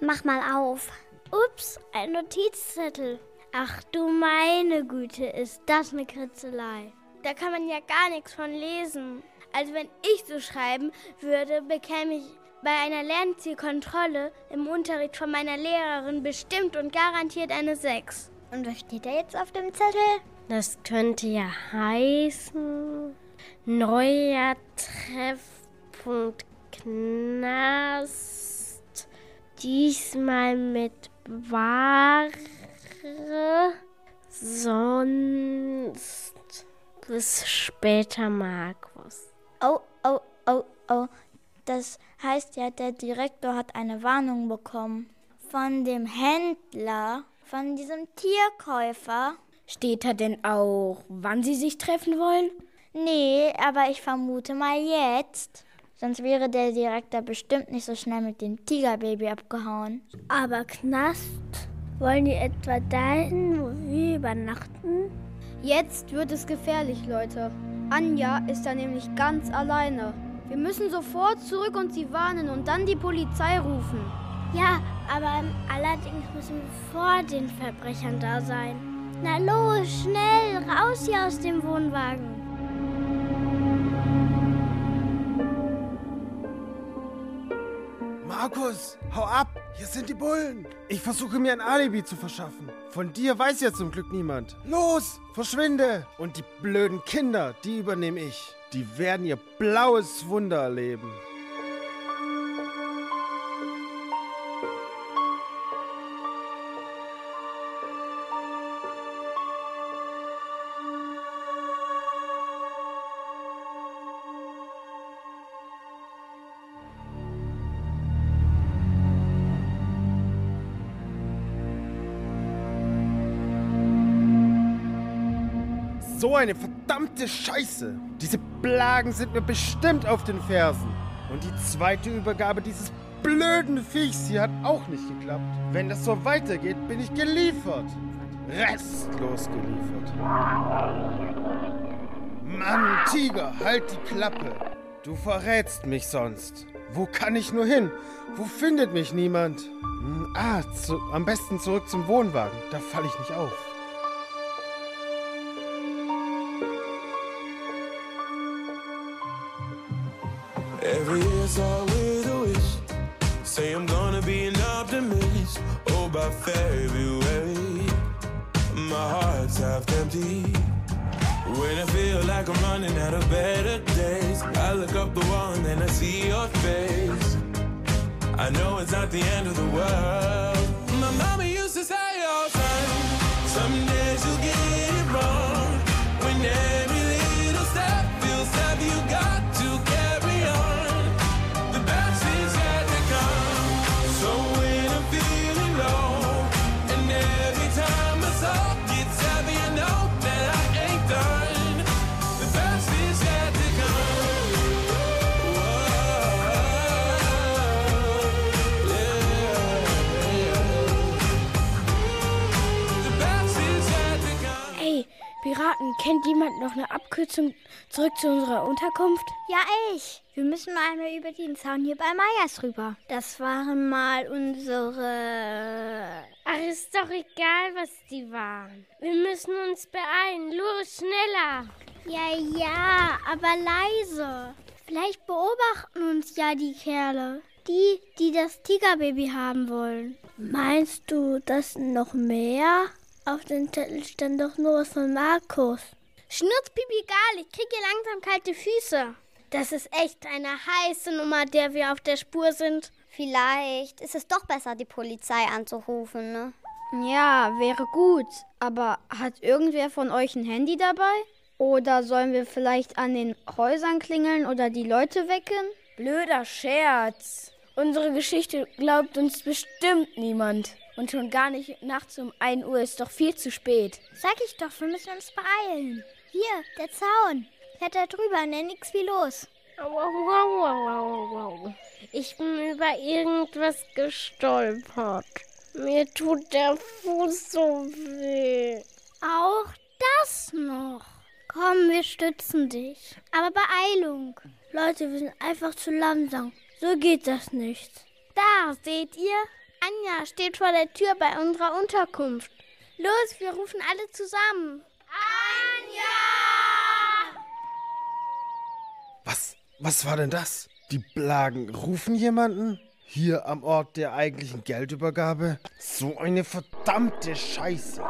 [0.02, 0.92] Mach mal auf.
[1.32, 3.20] Ups, ein Notizzettel.
[3.54, 6.94] Ach du meine Güte, ist das eine Kritzelei.
[7.24, 9.24] Da kann man ja gar nichts von lesen.
[9.52, 12.26] Also wenn ich so schreiben würde, bekäme ich
[12.63, 18.32] bei einer Lernzielkontrolle im Unterricht von meiner Lehrerin bestimmt und garantiert eine 6.
[18.52, 20.00] Und was steht da jetzt auf dem Zettel?
[20.50, 23.15] Das könnte ja heißen.
[23.65, 28.82] Neuer Treffpunkt Knast.
[29.62, 32.32] Diesmal mit Ware.
[34.30, 36.34] Sonst
[37.08, 39.34] bis später, Markus.
[39.62, 41.08] Oh, oh, oh, oh.
[41.68, 45.10] Das heißt ja, der Direktor hat eine Warnung bekommen.
[45.50, 49.34] Von dem Händler, von diesem Tierkäufer.
[49.66, 52.52] Steht da denn auch, wann sie sich treffen wollen?
[52.94, 55.66] Nee, aber ich vermute mal jetzt.
[55.98, 60.02] Sonst wäre der Direktor bestimmt nicht so schnell mit dem Tigerbaby abgehauen.
[60.30, 61.20] Aber Knast?
[62.00, 65.12] Wollen die etwa dahin, wo wir übernachten?
[65.64, 67.52] Jetzt wird es gefährlich, Leute.
[67.90, 70.14] Anja ist da nämlich ganz alleine.
[70.50, 74.00] Wir müssen sofort zurück und sie warnen und dann die Polizei rufen.
[74.54, 74.80] Ja,
[75.14, 78.76] aber allerdings müssen wir vor den Verbrechern da sein.
[79.22, 82.38] Na los, schnell, raus hier aus dem Wohnwagen.
[88.26, 89.48] Markus, hau ab!
[89.76, 90.66] Hier sind die Bullen!
[90.88, 92.70] Ich versuche mir ein Alibi zu verschaffen.
[92.90, 94.56] Von dir weiß ja zum Glück niemand.
[94.66, 96.08] Los, verschwinde!
[96.18, 98.57] Und die blöden Kinder, die übernehme ich.
[98.74, 101.10] Die werden ihr blaues Wunder erleben.
[126.20, 127.94] So eine verdammte Scheiße.
[128.20, 130.89] Diese Plagen sind mir bestimmt auf den Fersen.
[131.32, 132.91] Und die zweite Übergabe dieses
[133.24, 135.43] blöden Viechs hier hat auch nicht geklappt.
[135.72, 137.86] Wenn das so weitergeht, bin ich geliefert.
[138.50, 140.15] Restlos geliefert.
[142.46, 144.56] Mann, Tiger, halt die Klappe.
[145.04, 146.65] Du verrätst mich sonst.
[146.93, 147.91] Wo kann ich nur hin?
[148.36, 149.62] Wo findet mich niemand?
[149.62, 152.58] Hm, Ah, zu, am besten zurück zum Wohnwagen.
[152.72, 153.52] Da falle ich nicht auf.
[166.58, 167.86] February,
[168.91, 170.41] my heart's half empty.
[171.60, 175.54] When I feel like I'm running out of better days, I look up the wall
[175.54, 177.38] and then I see your face.
[178.46, 180.67] I know it's not the end of the world.
[181.04, 182.91] My mama used to say all the time,
[183.58, 184.60] some days you'll get
[184.98, 185.70] it wrong.
[186.24, 186.38] When
[217.18, 217.56] Abkürzung
[217.90, 219.26] zurück zu unserer Unterkunft?
[219.50, 219.58] Ja,
[219.96, 220.22] ich.
[220.36, 222.96] Wir müssen mal einmal über den Zaun hier bei Meyers rüber.
[223.08, 226.24] Das waren mal unsere.
[226.46, 228.86] Ach, ist doch egal, was die waren.
[229.00, 230.52] Wir müssen uns beeilen.
[230.52, 231.65] Los, schneller.
[232.06, 234.54] Ja, ja, aber leise.
[234.86, 237.42] Vielleicht beobachten uns ja die Kerle.
[237.68, 240.18] Die, die das Tigerbaby haben wollen.
[240.38, 242.86] Meinst du, das sind noch mehr?
[243.26, 245.82] Auf dem Zettel stand doch nur was von Markus.
[246.30, 249.15] Schnurzpipi egal, ich kriege langsam kalte Füße.
[249.50, 252.92] Das ist echt eine heiße Nummer, der wir auf der Spur sind.
[253.10, 256.54] Vielleicht ist es doch besser, die Polizei anzurufen, ne?
[256.92, 258.28] Ja, wäre gut.
[258.60, 261.13] Aber hat irgendwer von euch ein Handy dabei?
[261.58, 265.56] Oder sollen wir vielleicht an den Häusern klingeln oder die Leute wecken?
[265.96, 267.52] Blöder Scherz.
[267.75, 270.75] Unsere Geschichte glaubt uns bestimmt niemand.
[270.98, 274.00] Und schon gar nicht nachts um 1 Uhr ist doch viel zu spät.
[274.13, 276.04] Sag ich doch, wir müssen uns beeilen.
[276.38, 277.48] Hier, der Zaun.
[277.79, 279.48] Kletter drüber, ne, nix wie los.
[282.12, 285.25] Ich bin über irgendwas gestolpert.
[285.73, 288.83] Mir tut der Fuß so weh.
[289.21, 289.65] Auch
[289.98, 291.04] das noch.
[291.48, 293.15] Komm, wir stützen dich.
[293.31, 294.40] Aber Beeilung.
[294.73, 296.54] Leute, wir sind einfach zu langsam.
[296.79, 297.92] So geht das nicht.
[298.35, 299.40] Da, seht ihr?
[299.79, 302.52] Anja steht vor der Tür bei unserer Unterkunft.
[303.00, 304.83] Los, wir rufen alle zusammen.
[309.25, 309.56] Was?
[309.79, 310.69] Was war denn das?
[310.91, 312.79] Die Blagen rufen jemanden?
[313.06, 315.60] Hier am Ort der eigentlichen Geldübergabe?
[315.79, 318.02] So eine verdammte Scheiße.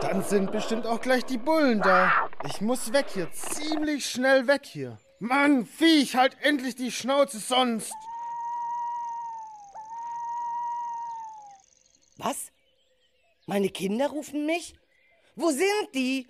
[0.00, 2.28] Dann sind bestimmt auch gleich die Bullen da.
[2.46, 4.98] Ich muss weg hier, ziemlich schnell weg hier.
[5.18, 7.92] Mann, Viech, halt endlich die Schnauze sonst.
[12.18, 12.52] Was?
[13.46, 14.76] Meine Kinder rufen mich?
[15.34, 16.28] Wo sind die?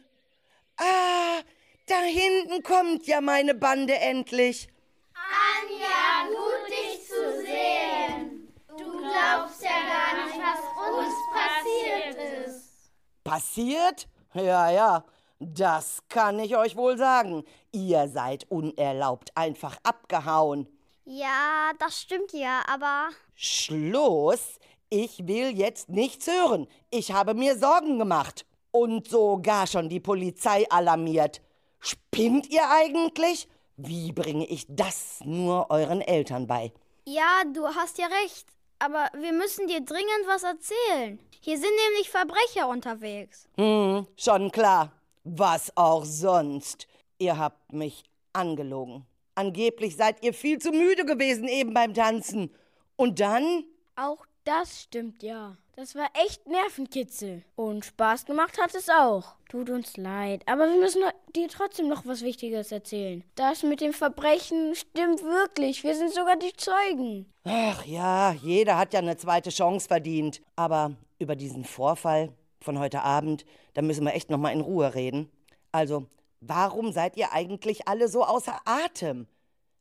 [0.79, 1.41] Ah,
[1.87, 4.69] da hinten kommt ja meine Bande endlich.
[5.15, 8.53] Anja, gut dich zu sehen.
[8.69, 12.93] Du glaubst ja gar nicht, was uns passiert ist.
[13.25, 14.09] Passiert?
[14.35, 15.05] Ja, ja,
[15.41, 17.45] das kann ich euch wohl sagen.
[17.73, 20.69] Ihr seid unerlaubt einfach abgehauen.
[21.05, 24.59] Ja, das stimmt ja, aber Schluss!
[24.91, 26.67] Ich will jetzt nichts hören.
[26.91, 31.41] Ich habe mir Sorgen gemacht und sogar schon die Polizei alarmiert.
[31.81, 33.49] Spinnt ihr eigentlich?
[33.77, 36.73] Wie bringe ich das nur euren Eltern bei?
[37.05, 38.47] Ja, du hast ja recht.
[38.81, 41.19] Aber wir müssen dir dringend was erzählen.
[41.41, 43.49] Hier sind nämlich Verbrecher unterwegs.
[43.57, 44.93] Hm, schon klar.
[45.25, 46.87] Was auch sonst.
[47.19, 49.07] Ihr habt mich angelogen.
[49.35, 52.55] Angeblich seid ihr viel zu müde gewesen eben beim Tanzen.
[52.97, 53.65] Und dann?
[53.97, 55.59] Auch das stimmt ja.
[55.77, 57.45] Das war echt Nervenkitzel.
[57.55, 59.35] Und Spaß gemacht hat es auch.
[59.51, 60.43] Tut uns leid.
[60.47, 61.03] Aber wir müssen
[61.37, 63.23] dir trotzdem noch was Wichtiges erzählen.
[63.35, 65.85] Das mit dem Verbrechen stimmt wirklich.
[65.85, 67.27] Wir sind sogar die Zeugen.
[67.45, 70.41] Ach ja, jeder hat ja eine zweite Chance verdient.
[70.57, 72.33] Aber über diesen Vorfall
[72.63, 73.45] von heute Abend,
[73.75, 75.31] da müssen wir echt noch mal in Ruhe reden.
[75.73, 76.07] Also,
[76.41, 79.27] warum seid ihr eigentlich alle so außer Atem?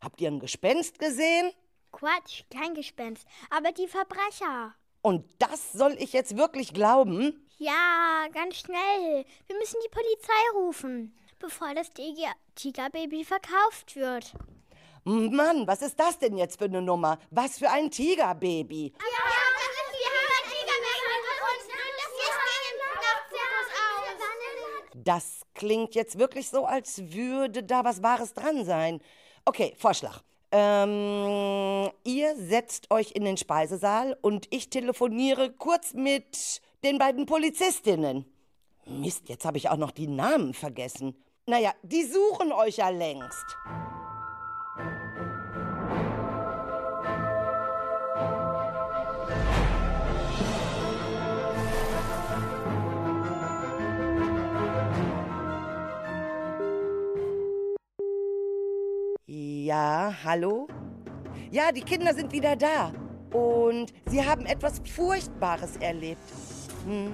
[0.02, 1.52] Habt ihr ein Gespenst gesehen?
[1.92, 3.28] Quatsch, kein Gespenst.
[3.50, 4.74] Aber die Verbrecher.
[5.02, 7.48] Und das soll ich jetzt wirklich glauben?
[7.58, 9.26] Ja, ganz schnell.
[9.48, 14.34] Wir müssen die Polizei rufen, bevor das Tiger- Tigerbaby verkauft wird.
[15.04, 17.18] Mann, was ist das denn jetzt für eine Nummer?
[17.32, 18.94] Was für ein Tigerbaby?
[24.94, 29.00] Das klingt jetzt wirklich so, als würde da was Wahres dran sein.
[29.46, 30.22] Okay, Vorschlag.
[30.60, 38.26] Ähm, ihr setzt euch in den Speisesaal und ich telefoniere kurz mit den beiden Polizistinnen.
[38.88, 41.14] Mist, jetzt habe ich auch noch die Namen vergessen.
[41.46, 43.46] Naja, die suchen euch ja längst.
[59.68, 60.66] Ja, hallo?
[61.52, 62.94] Ja, die Kinder sind wieder da.
[63.34, 66.22] Und sie haben etwas Furchtbares erlebt.
[66.86, 67.12] Hm.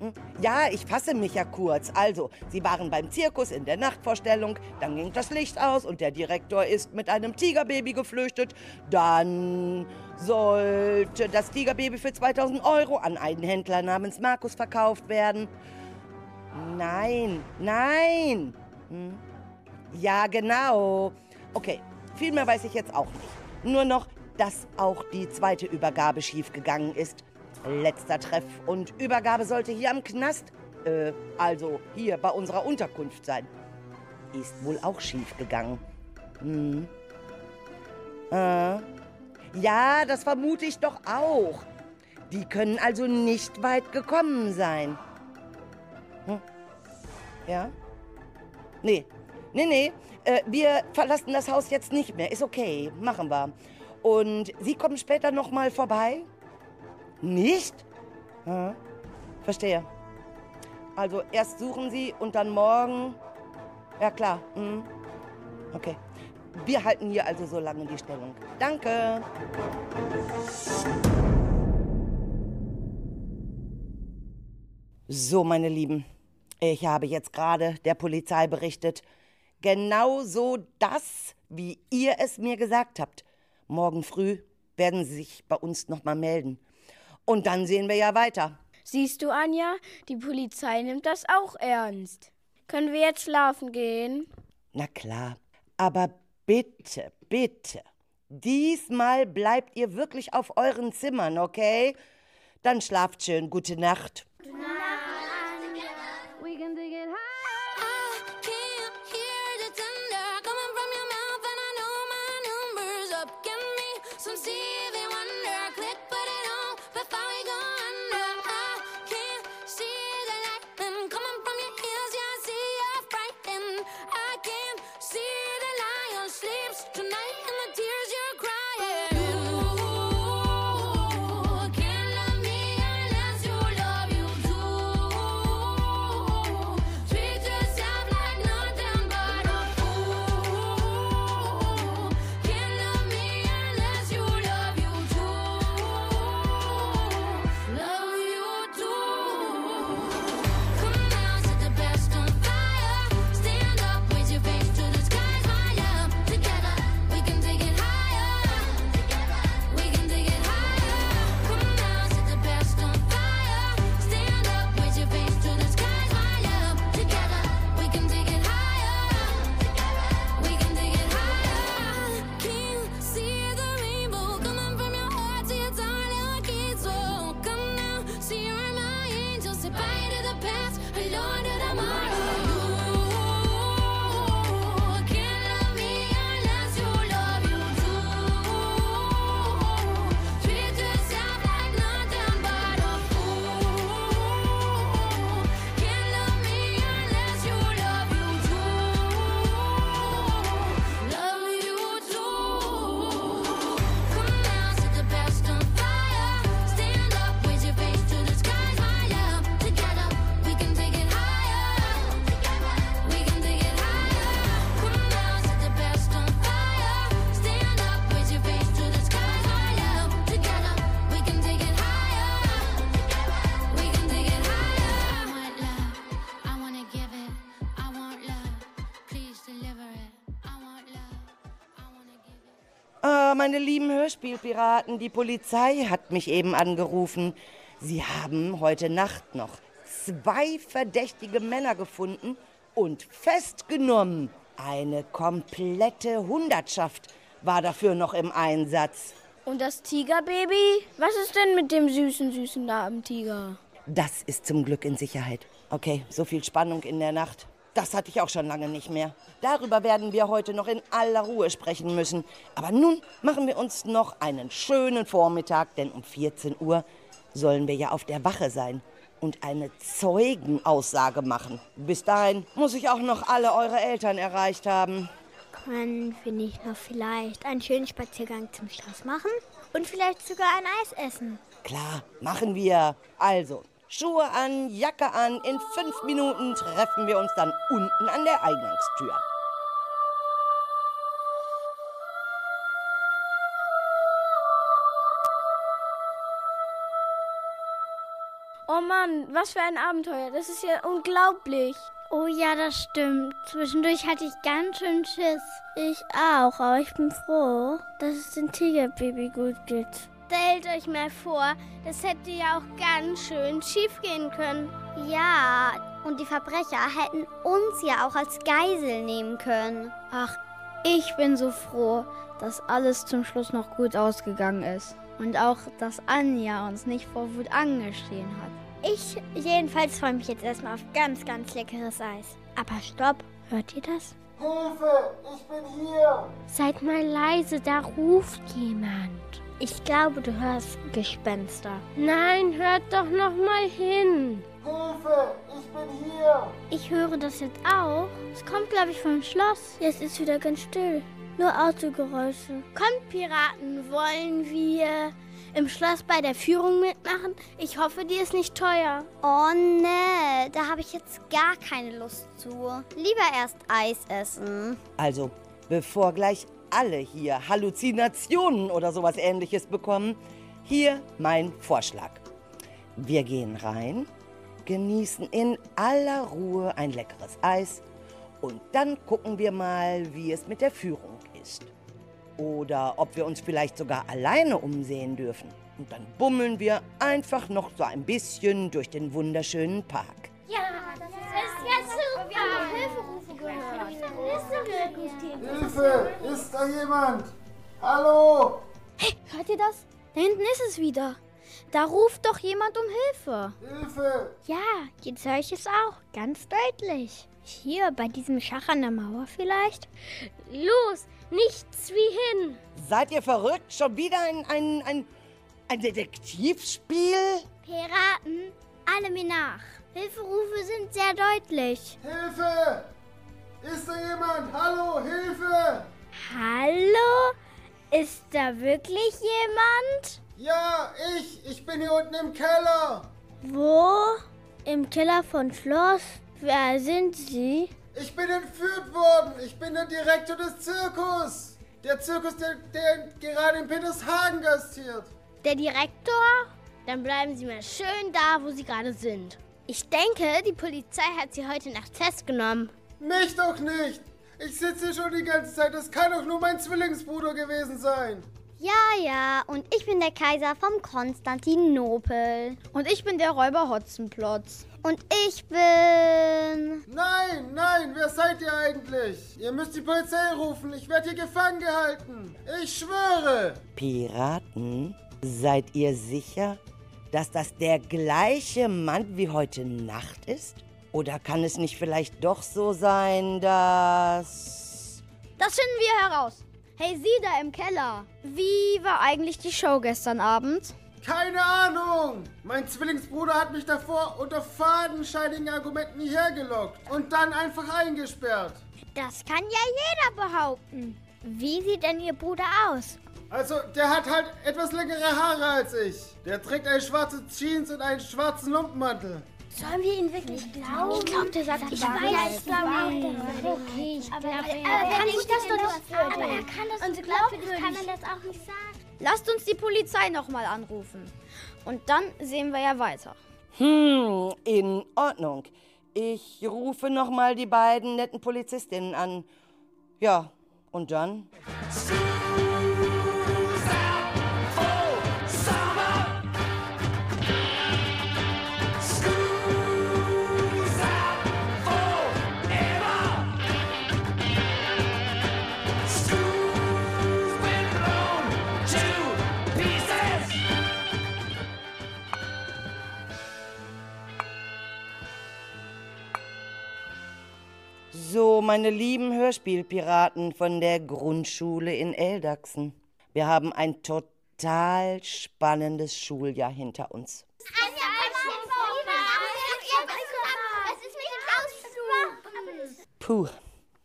[0.00, 0.12] hm.
[0.40, 1.92] Ja, ich fasse mich ja kurz.
[1.94, 6.10] Also, sie waren beim Zirkus in der Nachtvorstellung, dann ging das Licht aus und der
[6.10, 8.52] Direktor ist mit einem Tigerbaby geflüchtet.
[8.90, 9.86] Dann
[10.16, 15.46] sollte das Tigerbaby für 2000 Euro an einen Händler namens Markus verkauft werden.
[16.76, 18.54] Nein, nein.
[18.88, 19.16] Hm.
[20.00, 21.12] Ja, genau.
[21.54, 21.80] Okay,
[22.14, 23.64] viel mehr weiß ich jetzt auch nicht.
[23.64, 24.06] Nur noch,
[24.36, 27.24] dass auch die zweite Übergabe schiefgegangen ist.
[27.66, 30.52] Letzter Treff und Übergabe sollte hier am Knast,
[30.84, 33.46] äh, also hier bei unserer Unterkunft sein.
[34.32, 35.78] Ist wohl auch schiefgegangen.
[36.40, 36.88] Hm.
[38.30, 38.78] Äh.
[39.54, 41.62] Ja, das vermute ich doch auch.
[42.32, 44.98] Die können also nicht weit gekommen sein.
[46.24, 46.40] Hm.
[47.46, 47.70] Ja?
[48.82, 49.04] Nee,
[49.52, 49.92] nee, nee.
[50.24, 52.30] Äh, wir verlassen das Haus jetzt nicht mehr.
[52.30, 53.52] Ist okay, machen wir.
[54.02, 56.22] Und Sie kommen später noch mal vorbei?
[57.20, 57.74] Nicht?
[58.44, 58.74] Hm.
[59.42, 59.84] Verstehe.
[60.94, 63.14] Also erst suchen Sie und dann morgen.
[64.00, 64.40] Ja klar.
[64.54, 64.82] Hm.
[65.72, 65.96] Okay.
[66.66, 68.34] Wir halten hier also so lange die Stellung.
[68.58, 69.22] Danke.
[75.08, 76.04] So, meine Lieben,
[76.60, 79.02] ich habe jetzt gerade der Polizei berichtet,
[79.62, 83.24] genau so das, wie ihr es mir gesagt habt.
[83.68, 84.38] Morgen früh
[84.76, 86.58] werden sie sich bei uns nochmal melden.
[87.24, 88.58] Und dann sehen wir ja weiter.
[88.84, 89.76] Siehst du, Anja,
[90.08, 92.32] die Polizei nimmt das auch ernst.
[92.66, 94.26] Können wir jetzt schlafen gehen?
[94.72, 95.36] Na klar.
[95.76, 96.10] Aber
[96.46, 97.82] bitte, bitte.
[98.28, 101.94] Diesmal bleibt ihr wirklich auf euren Zimmern, okay?
[102.62, 103.50] Dann schlaft schön.
[103.50, 104.26] Gute Nacht.
[104.44, 104.50] We
[233.52, 237.34] meine lieben Hörspielpiraten, die Polizei hat mich eben angerufen.
[237.82, 239.50] Sie haben heute Nacht noch
[240.06, 242.38] zwei verdächtige Männer gefunden
[242.74, 244.30] und festgenommen.
[244.56, 247.08] Eine komplette Hundertschaft
[247.42, 249.12] war dafür noch im Einsatz.
[249.44, 250.86] Und das Tigerbaby?
[250.96, 253.58] Was ist denn mit dem süßen, süßen Narbentiger?
[253.84, 255.46] Das ist zum Glück in Sicherheit.
[255.68, 257.46] Okay, so viel Spannung in der Nacht.
[257.74, 259.14] Das hatte ich auch schon lange nicht mehr.
[259.40, 262.24] Darüber werden wir heute noch in aller Ruhe sprechen müssen.
[262.54, 266.84] Aber nun machen wir uns noch einen schönen Vormittag, denn um 14 Uhr
[267.32, 268.82] sollen wir ja auf der Wache sein
[269.20, 271.60] und eine Zeugenaussage machen.
[271.76, 275.08] Bis dahin muss ich auch noch alle eure Eltern erreicht haben.
[275.64, 279.30] Können wir nicht noch vielleicht einen schönen Spaziergang zum Schloss machen?
[279.72, 281.38] Und vielleicht sogar ein Eis essen?
[281.62, 282.96] Klar, machen wir.
[283.18, 283.62] Also,
[283.94, 285.38] Schuhe an, Jacke an.
[285.42, 289.14] In fünf Minuten treffen wir uns dann unten an der Eingangstür.
[298.66, 300.30] Oh Mann, was für ein Abenteuer.
[300.30, 301.76] Das ist ja unglaublich.
[302.08, 303.34] Oh ja, das stimmt.
[303.44, 305.42] Zwischendurch hatte ich ganz schön Schiss.
[305.76, 310.11] Ich auch, aber ich bin froh, dass es dem Tigerbaby gut geht.
[310.32, 311.52] Stellt euch mal vor,
[311.84, 314.70] das hätte ja auch ganz schön schief gehen können.
[315.06, 315.72] Ja,
[316.04, 319.92] und die Verbrecher hätten uns ja auch als Geisel nehmen können.
[320.10, 320.34] Ach,
[320.84, 322.06] ich bin so froh,
[322.40, 324.96] dass alles zum Schluss noch gut ausgegangen ist.
[325.18, 328.90] Und auch, dass Anja uns nicht vor Wut angeschrien hat.
[328.90, 332.38] Ich jedenfalls freue mich jetzt erstmal auf ganz, ganz leckeres Eis.
[332.58, 334.14] Aber stopp, hört ihr das?
[334.38, 336.26] Hilfe, ich bin hier.
[336.46, 339.42] Seid mal leise, da ruft jemand.
[339.62, 341.70] Ich glaube, du hörst Gespenster.
[341.94, 344.42] Nein, hört doch noch mal hin.
[344.64, 346.46] Hilfe, ich bin hier.
[346.70, 348.08] Ich höre das jetzt auch.
[348.34, 349.76] Es kommt, glaube ich, vom Schloss.
[349.78, 351.00] Jetzt ist wieder ganz still.
[351.38, 352.60] Nur Autogeräusche.
[352.74, 355.12] Kommt, Piraten, wollen wir
[355.54, 357.36] im Schloss bei der Führung mitmachen?
[357.56, 359.04] Ich hoffe, die ist nicht teuer.
[359.22, 362.50] Oh ne, da habe ich jetzt gar keine Lust zu.
[362.96, 364.76] Lieber erst Eis essen.
[364.96, 365.30] Also,
[365.68, 370.16] bevor gleich alle hier Halluzinationen oder sowas ähnliches bekommen,
[370.64, 372.10] hier mein Vorschlag.
[372.96, 374.06] Wir gehen rein,
[374.64, 377.82] genießen in aller Ruhe ein leckeres Eis
[378.40, 381.64] und dann gucken wir mal, wie es mit der Führung ist.
[382.38, 385.48] Oder ob wir uns vielleicht sogar alleine umsehen dürfen.
[385.78, 390.30] Und dann bummeln wir einfach noch so ein bisschen durch den wunderschönen Park.
[390.48, 390.60] Ja,
[390.98, 391.16] das ist
[391.64, 392.28] ja super.
[392.28, 393.11] Wir haben Hilferufe
[393.42, 393.88] gehört.
[395.58, 396.12] Hilfe!
[396.32, 397.24] Ist da jemand?
[397.80, 398.62] Hallo?
[398.96, 399.86] Hey, hört ihr das?
[400.14, 401.16] Da hinten ist es wieder.
[401.70, 403.52] Da ruft doch jemand um Hilfe.
[403.60, 404.36] Hilfe!
[404.46, 404.56] Ja,
[405.02, 405.94] jetzt höre ich es auch.
[406.14, 407.28] Ganz deutlich.
[407.42, 409.88] Hier, bei diesem Schach an der Mauer vielleicht?
[410.50, 412.56] Los, nichts wie hin.
[412.88, 413.72] Seid ihr verrückt?
[413.72, 415.06] Schon wieder ein, ein, ein,
[415.68, 417.16] ein Detektivspiel?
[417.64, 418.52] Piraten,
[418.86, 419.60] alle mir nach.
[419.94, 421.98] Hilferufe sind sehr deutlich.
[422.02, 422.84] Hilfe!
[423.62, 424.52] Ist da jemand?
[424.52, 425.84] Hallo, Hilfe!
[426.36, 427.32] Hallo?
[427.92, 430.20] Ist da wirklich jemand?
[430.36, 431.46] Ja, ich.
[431.48, 433.02] Ich bin hier unten im Keller.
[433.42, 433.92] Wo?
[434.64, 436.02] Im Keller von Schloss?
[436.40, 437.68] Wer sind Sie?
[437.94, 439.34] Ich bin entführt worden.
[439.44, 441.56] Ich bin der Direktor des Zirkus.
[441.84, 445.04] Der Zirkus, der, der gerade in Petershagen gastiert.
[445.44, 446.46] Der Direktor?
[446.86, 449.38] Dann bleiben Sie mal schön da, wo Sie gerade sind.
[449.68, 452.70] Ich denke, die Polizei hat Sie heute Nacht festgenommen.
[453.02, 454.00] Mich doch nicht.
[454.38, 455.74] Ich sitze hier schon die ganze Zeit.
[455.74, 458.22] Das kann doch nur mein Zwillingsbruder gewesen sein.
[458.60, 462.56] Ja, ja, und ich bin der Kaiser vom Konstantinopel.
[462.72, 464.66] Und ich bin der Räuber Hotzenplotz.
[464.84, 466.84] Und ich bin...
[466.86, 469.36] Nein, nein, wer seid ihr eigentlich?
[469.36, 470.72] Ihr müsst die Polizei rufen.
[470.74, 472.36] Ich werde hier gefangen gehalten.
[472.62, 473.54] Ich schwöre.
[473.74, 474.94] Piraten?
[475.22, 476.56] Seid ihr sicher,
[477.10, 480.54] dass das der gleiche Mann wie heute Nacht ist?
[480.92, 485.02] Oder kann es nicht vielleicht doch so sein, dass...
[485.38, 486.44] Das finden wir heraus.
[486.76, 488.04] Hey, Sie da im Keller.
[488.22, 490.74] Wie war eigentlich die Show gestern Abend?
[491.04, 492.24] Keine Ahnung.
[492.44, 498.54] Mein Zwillingsbruder hat mich davor unter fadenscheinigen Argumenten hierher gelockt und dann einfach eingesperrt.
[498.94, 500.96] Das kann ja jeder behaupten.
[501.22, 502.98] Wie sieht denn Ihr Bruder aus?
[503.30, 505.96] Also, der hat halt etwas längere Haare als ich.
[506.26, 509.22] Der trägt eine schwarze Jeans und einen schwarzen Lumpenmantel.
[509.54, 510.98] Sollen wir ihn wirklich glauben?
[510.98, 512.68] Ich glaube, der sagt Ich weiß, ich glaube
[513.44, 517.60] Okay, ich glaube, er kann ich das doch nicht Aber er kann das Und glaubwürdig
[517.60, 518.82] kann er das auch nicht sagen.
[518.98, 521.10] Lasst uns die Polizei nochmal anrufen.
[521.64, 523.14] Und dann sehen wir ja weiter.
[523.58, 525.44] Hm, in Ordnung.
[525.92, 529.24] Ich rufe noch mal die beiden netten Polizistinnen an.
[530.00, 530.30] Ja,
[530.70, 531.28] und dann?
[557.94, 562.72] So, meine lieben Hörspielpiraten von der Grundschule in Eldachsen.
[563.12, 567.26] Wir haben ein total spannendes Schuljahr hinter uns.
[572.98, 573.28] Puh,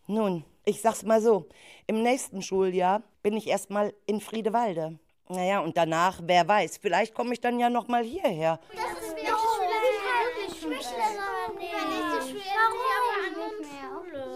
[0.05, 1.49] nun, ich sag's mal so.
[1.85, 4.99] Im nächsten Schuljahr bin ich erstmal in Friedewalde.
[5.27, 8.61] Naja, und danach, wer weiß, vielleicht komme ich dann ja noch mal hierher.
[8.71, 10.55] Das ist wirklich schlecht.
[10.55, 11.73] Ich möchte das aber nicht.
[11.73, 12.87] Warum?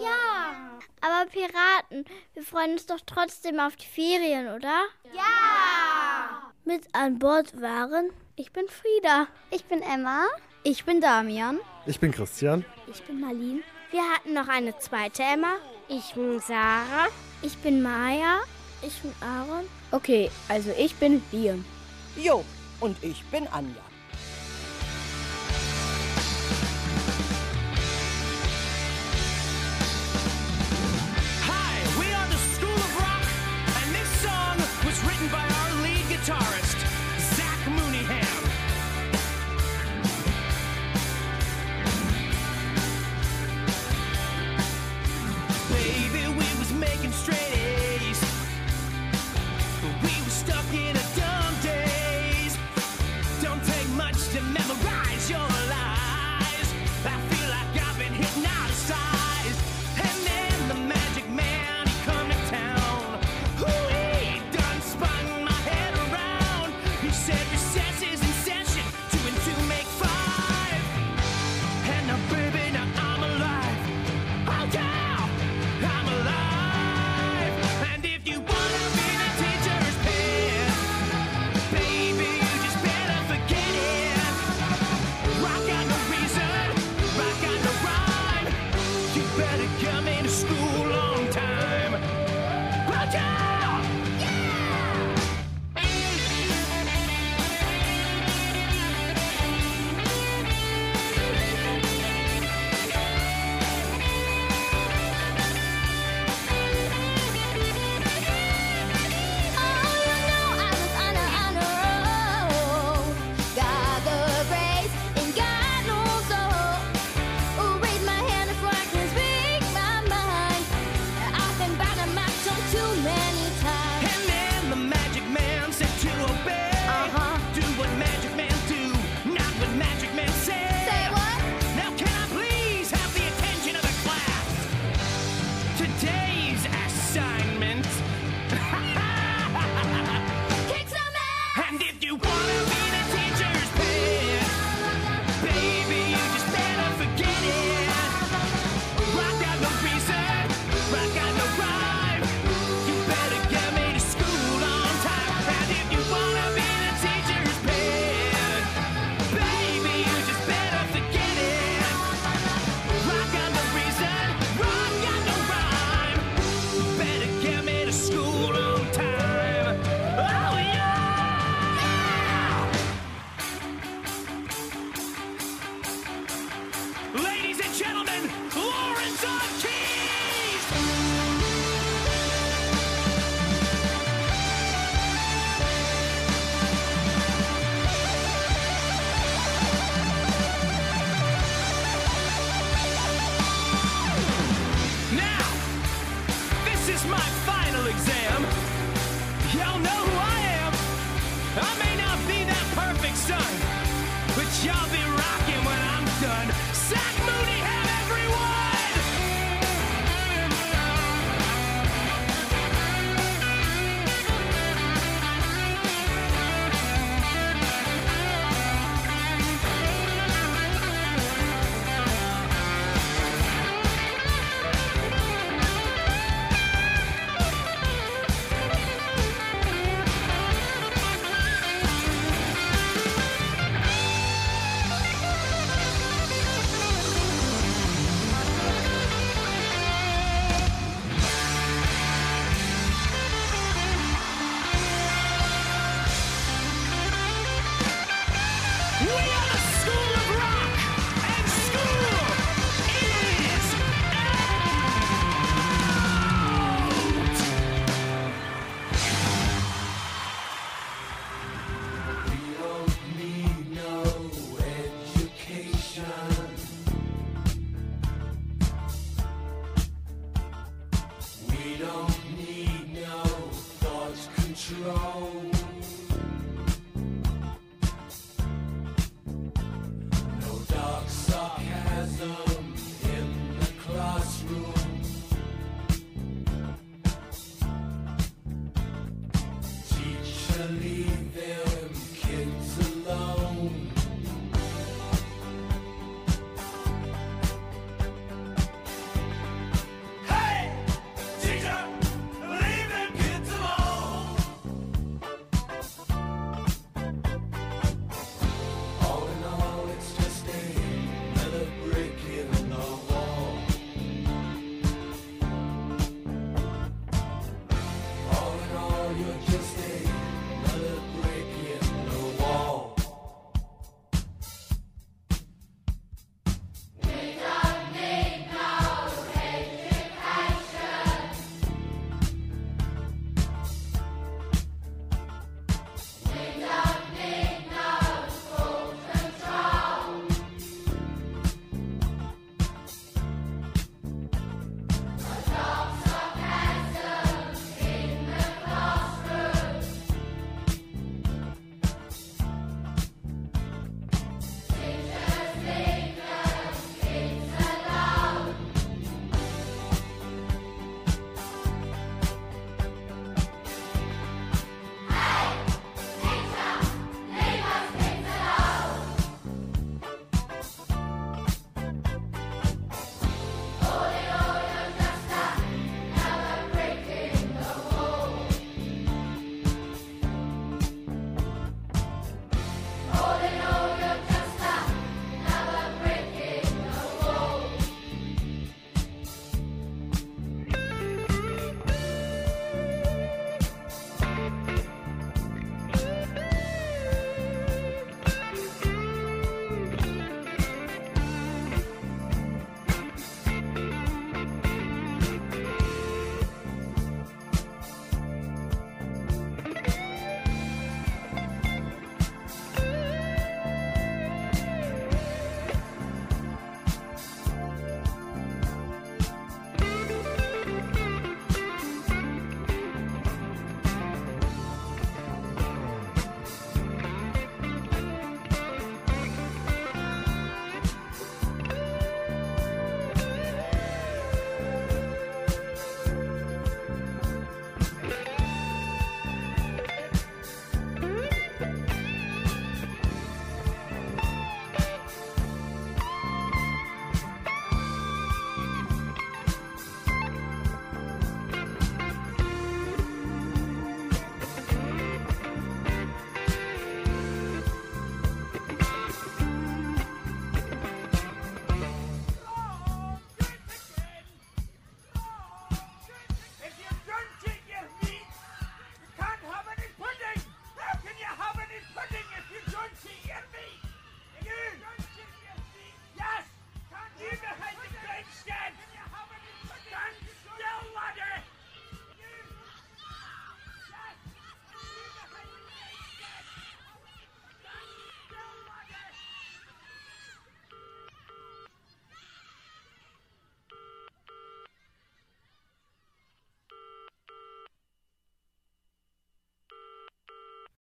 [0.02, 0.78] Ja.
[1.22, 2.04] Aber Piraten,
[2.34, 4.82] wir freuen uns doch trotzdem auf die Ferien, oder?
[5.14, 6.52] Ja!
[6.64, 9.28] Mit an Bord waren, ich bin Frieda.
[9.50, 10.26] Ich bin Emma.
[10.64, 11.60] Ich bin Damian.
[11.86, 12.64] Ich bin Christian.
[12.88, 13.62] Ich bin Marlene.
[13.90, 15.56] Wir hatten noch eine zweite Emma.
[15.88, 17.08] Ich bin Sarah.
[17.42, 18.40] Ich bin Maya.
[18.80, 19.68] Ich bin Aaron.
[19.92, 21.64] Okay, also ich bin Liam.
[22.16, 22.44] Jo,
[22.80, 23.82] und ich bin Anja.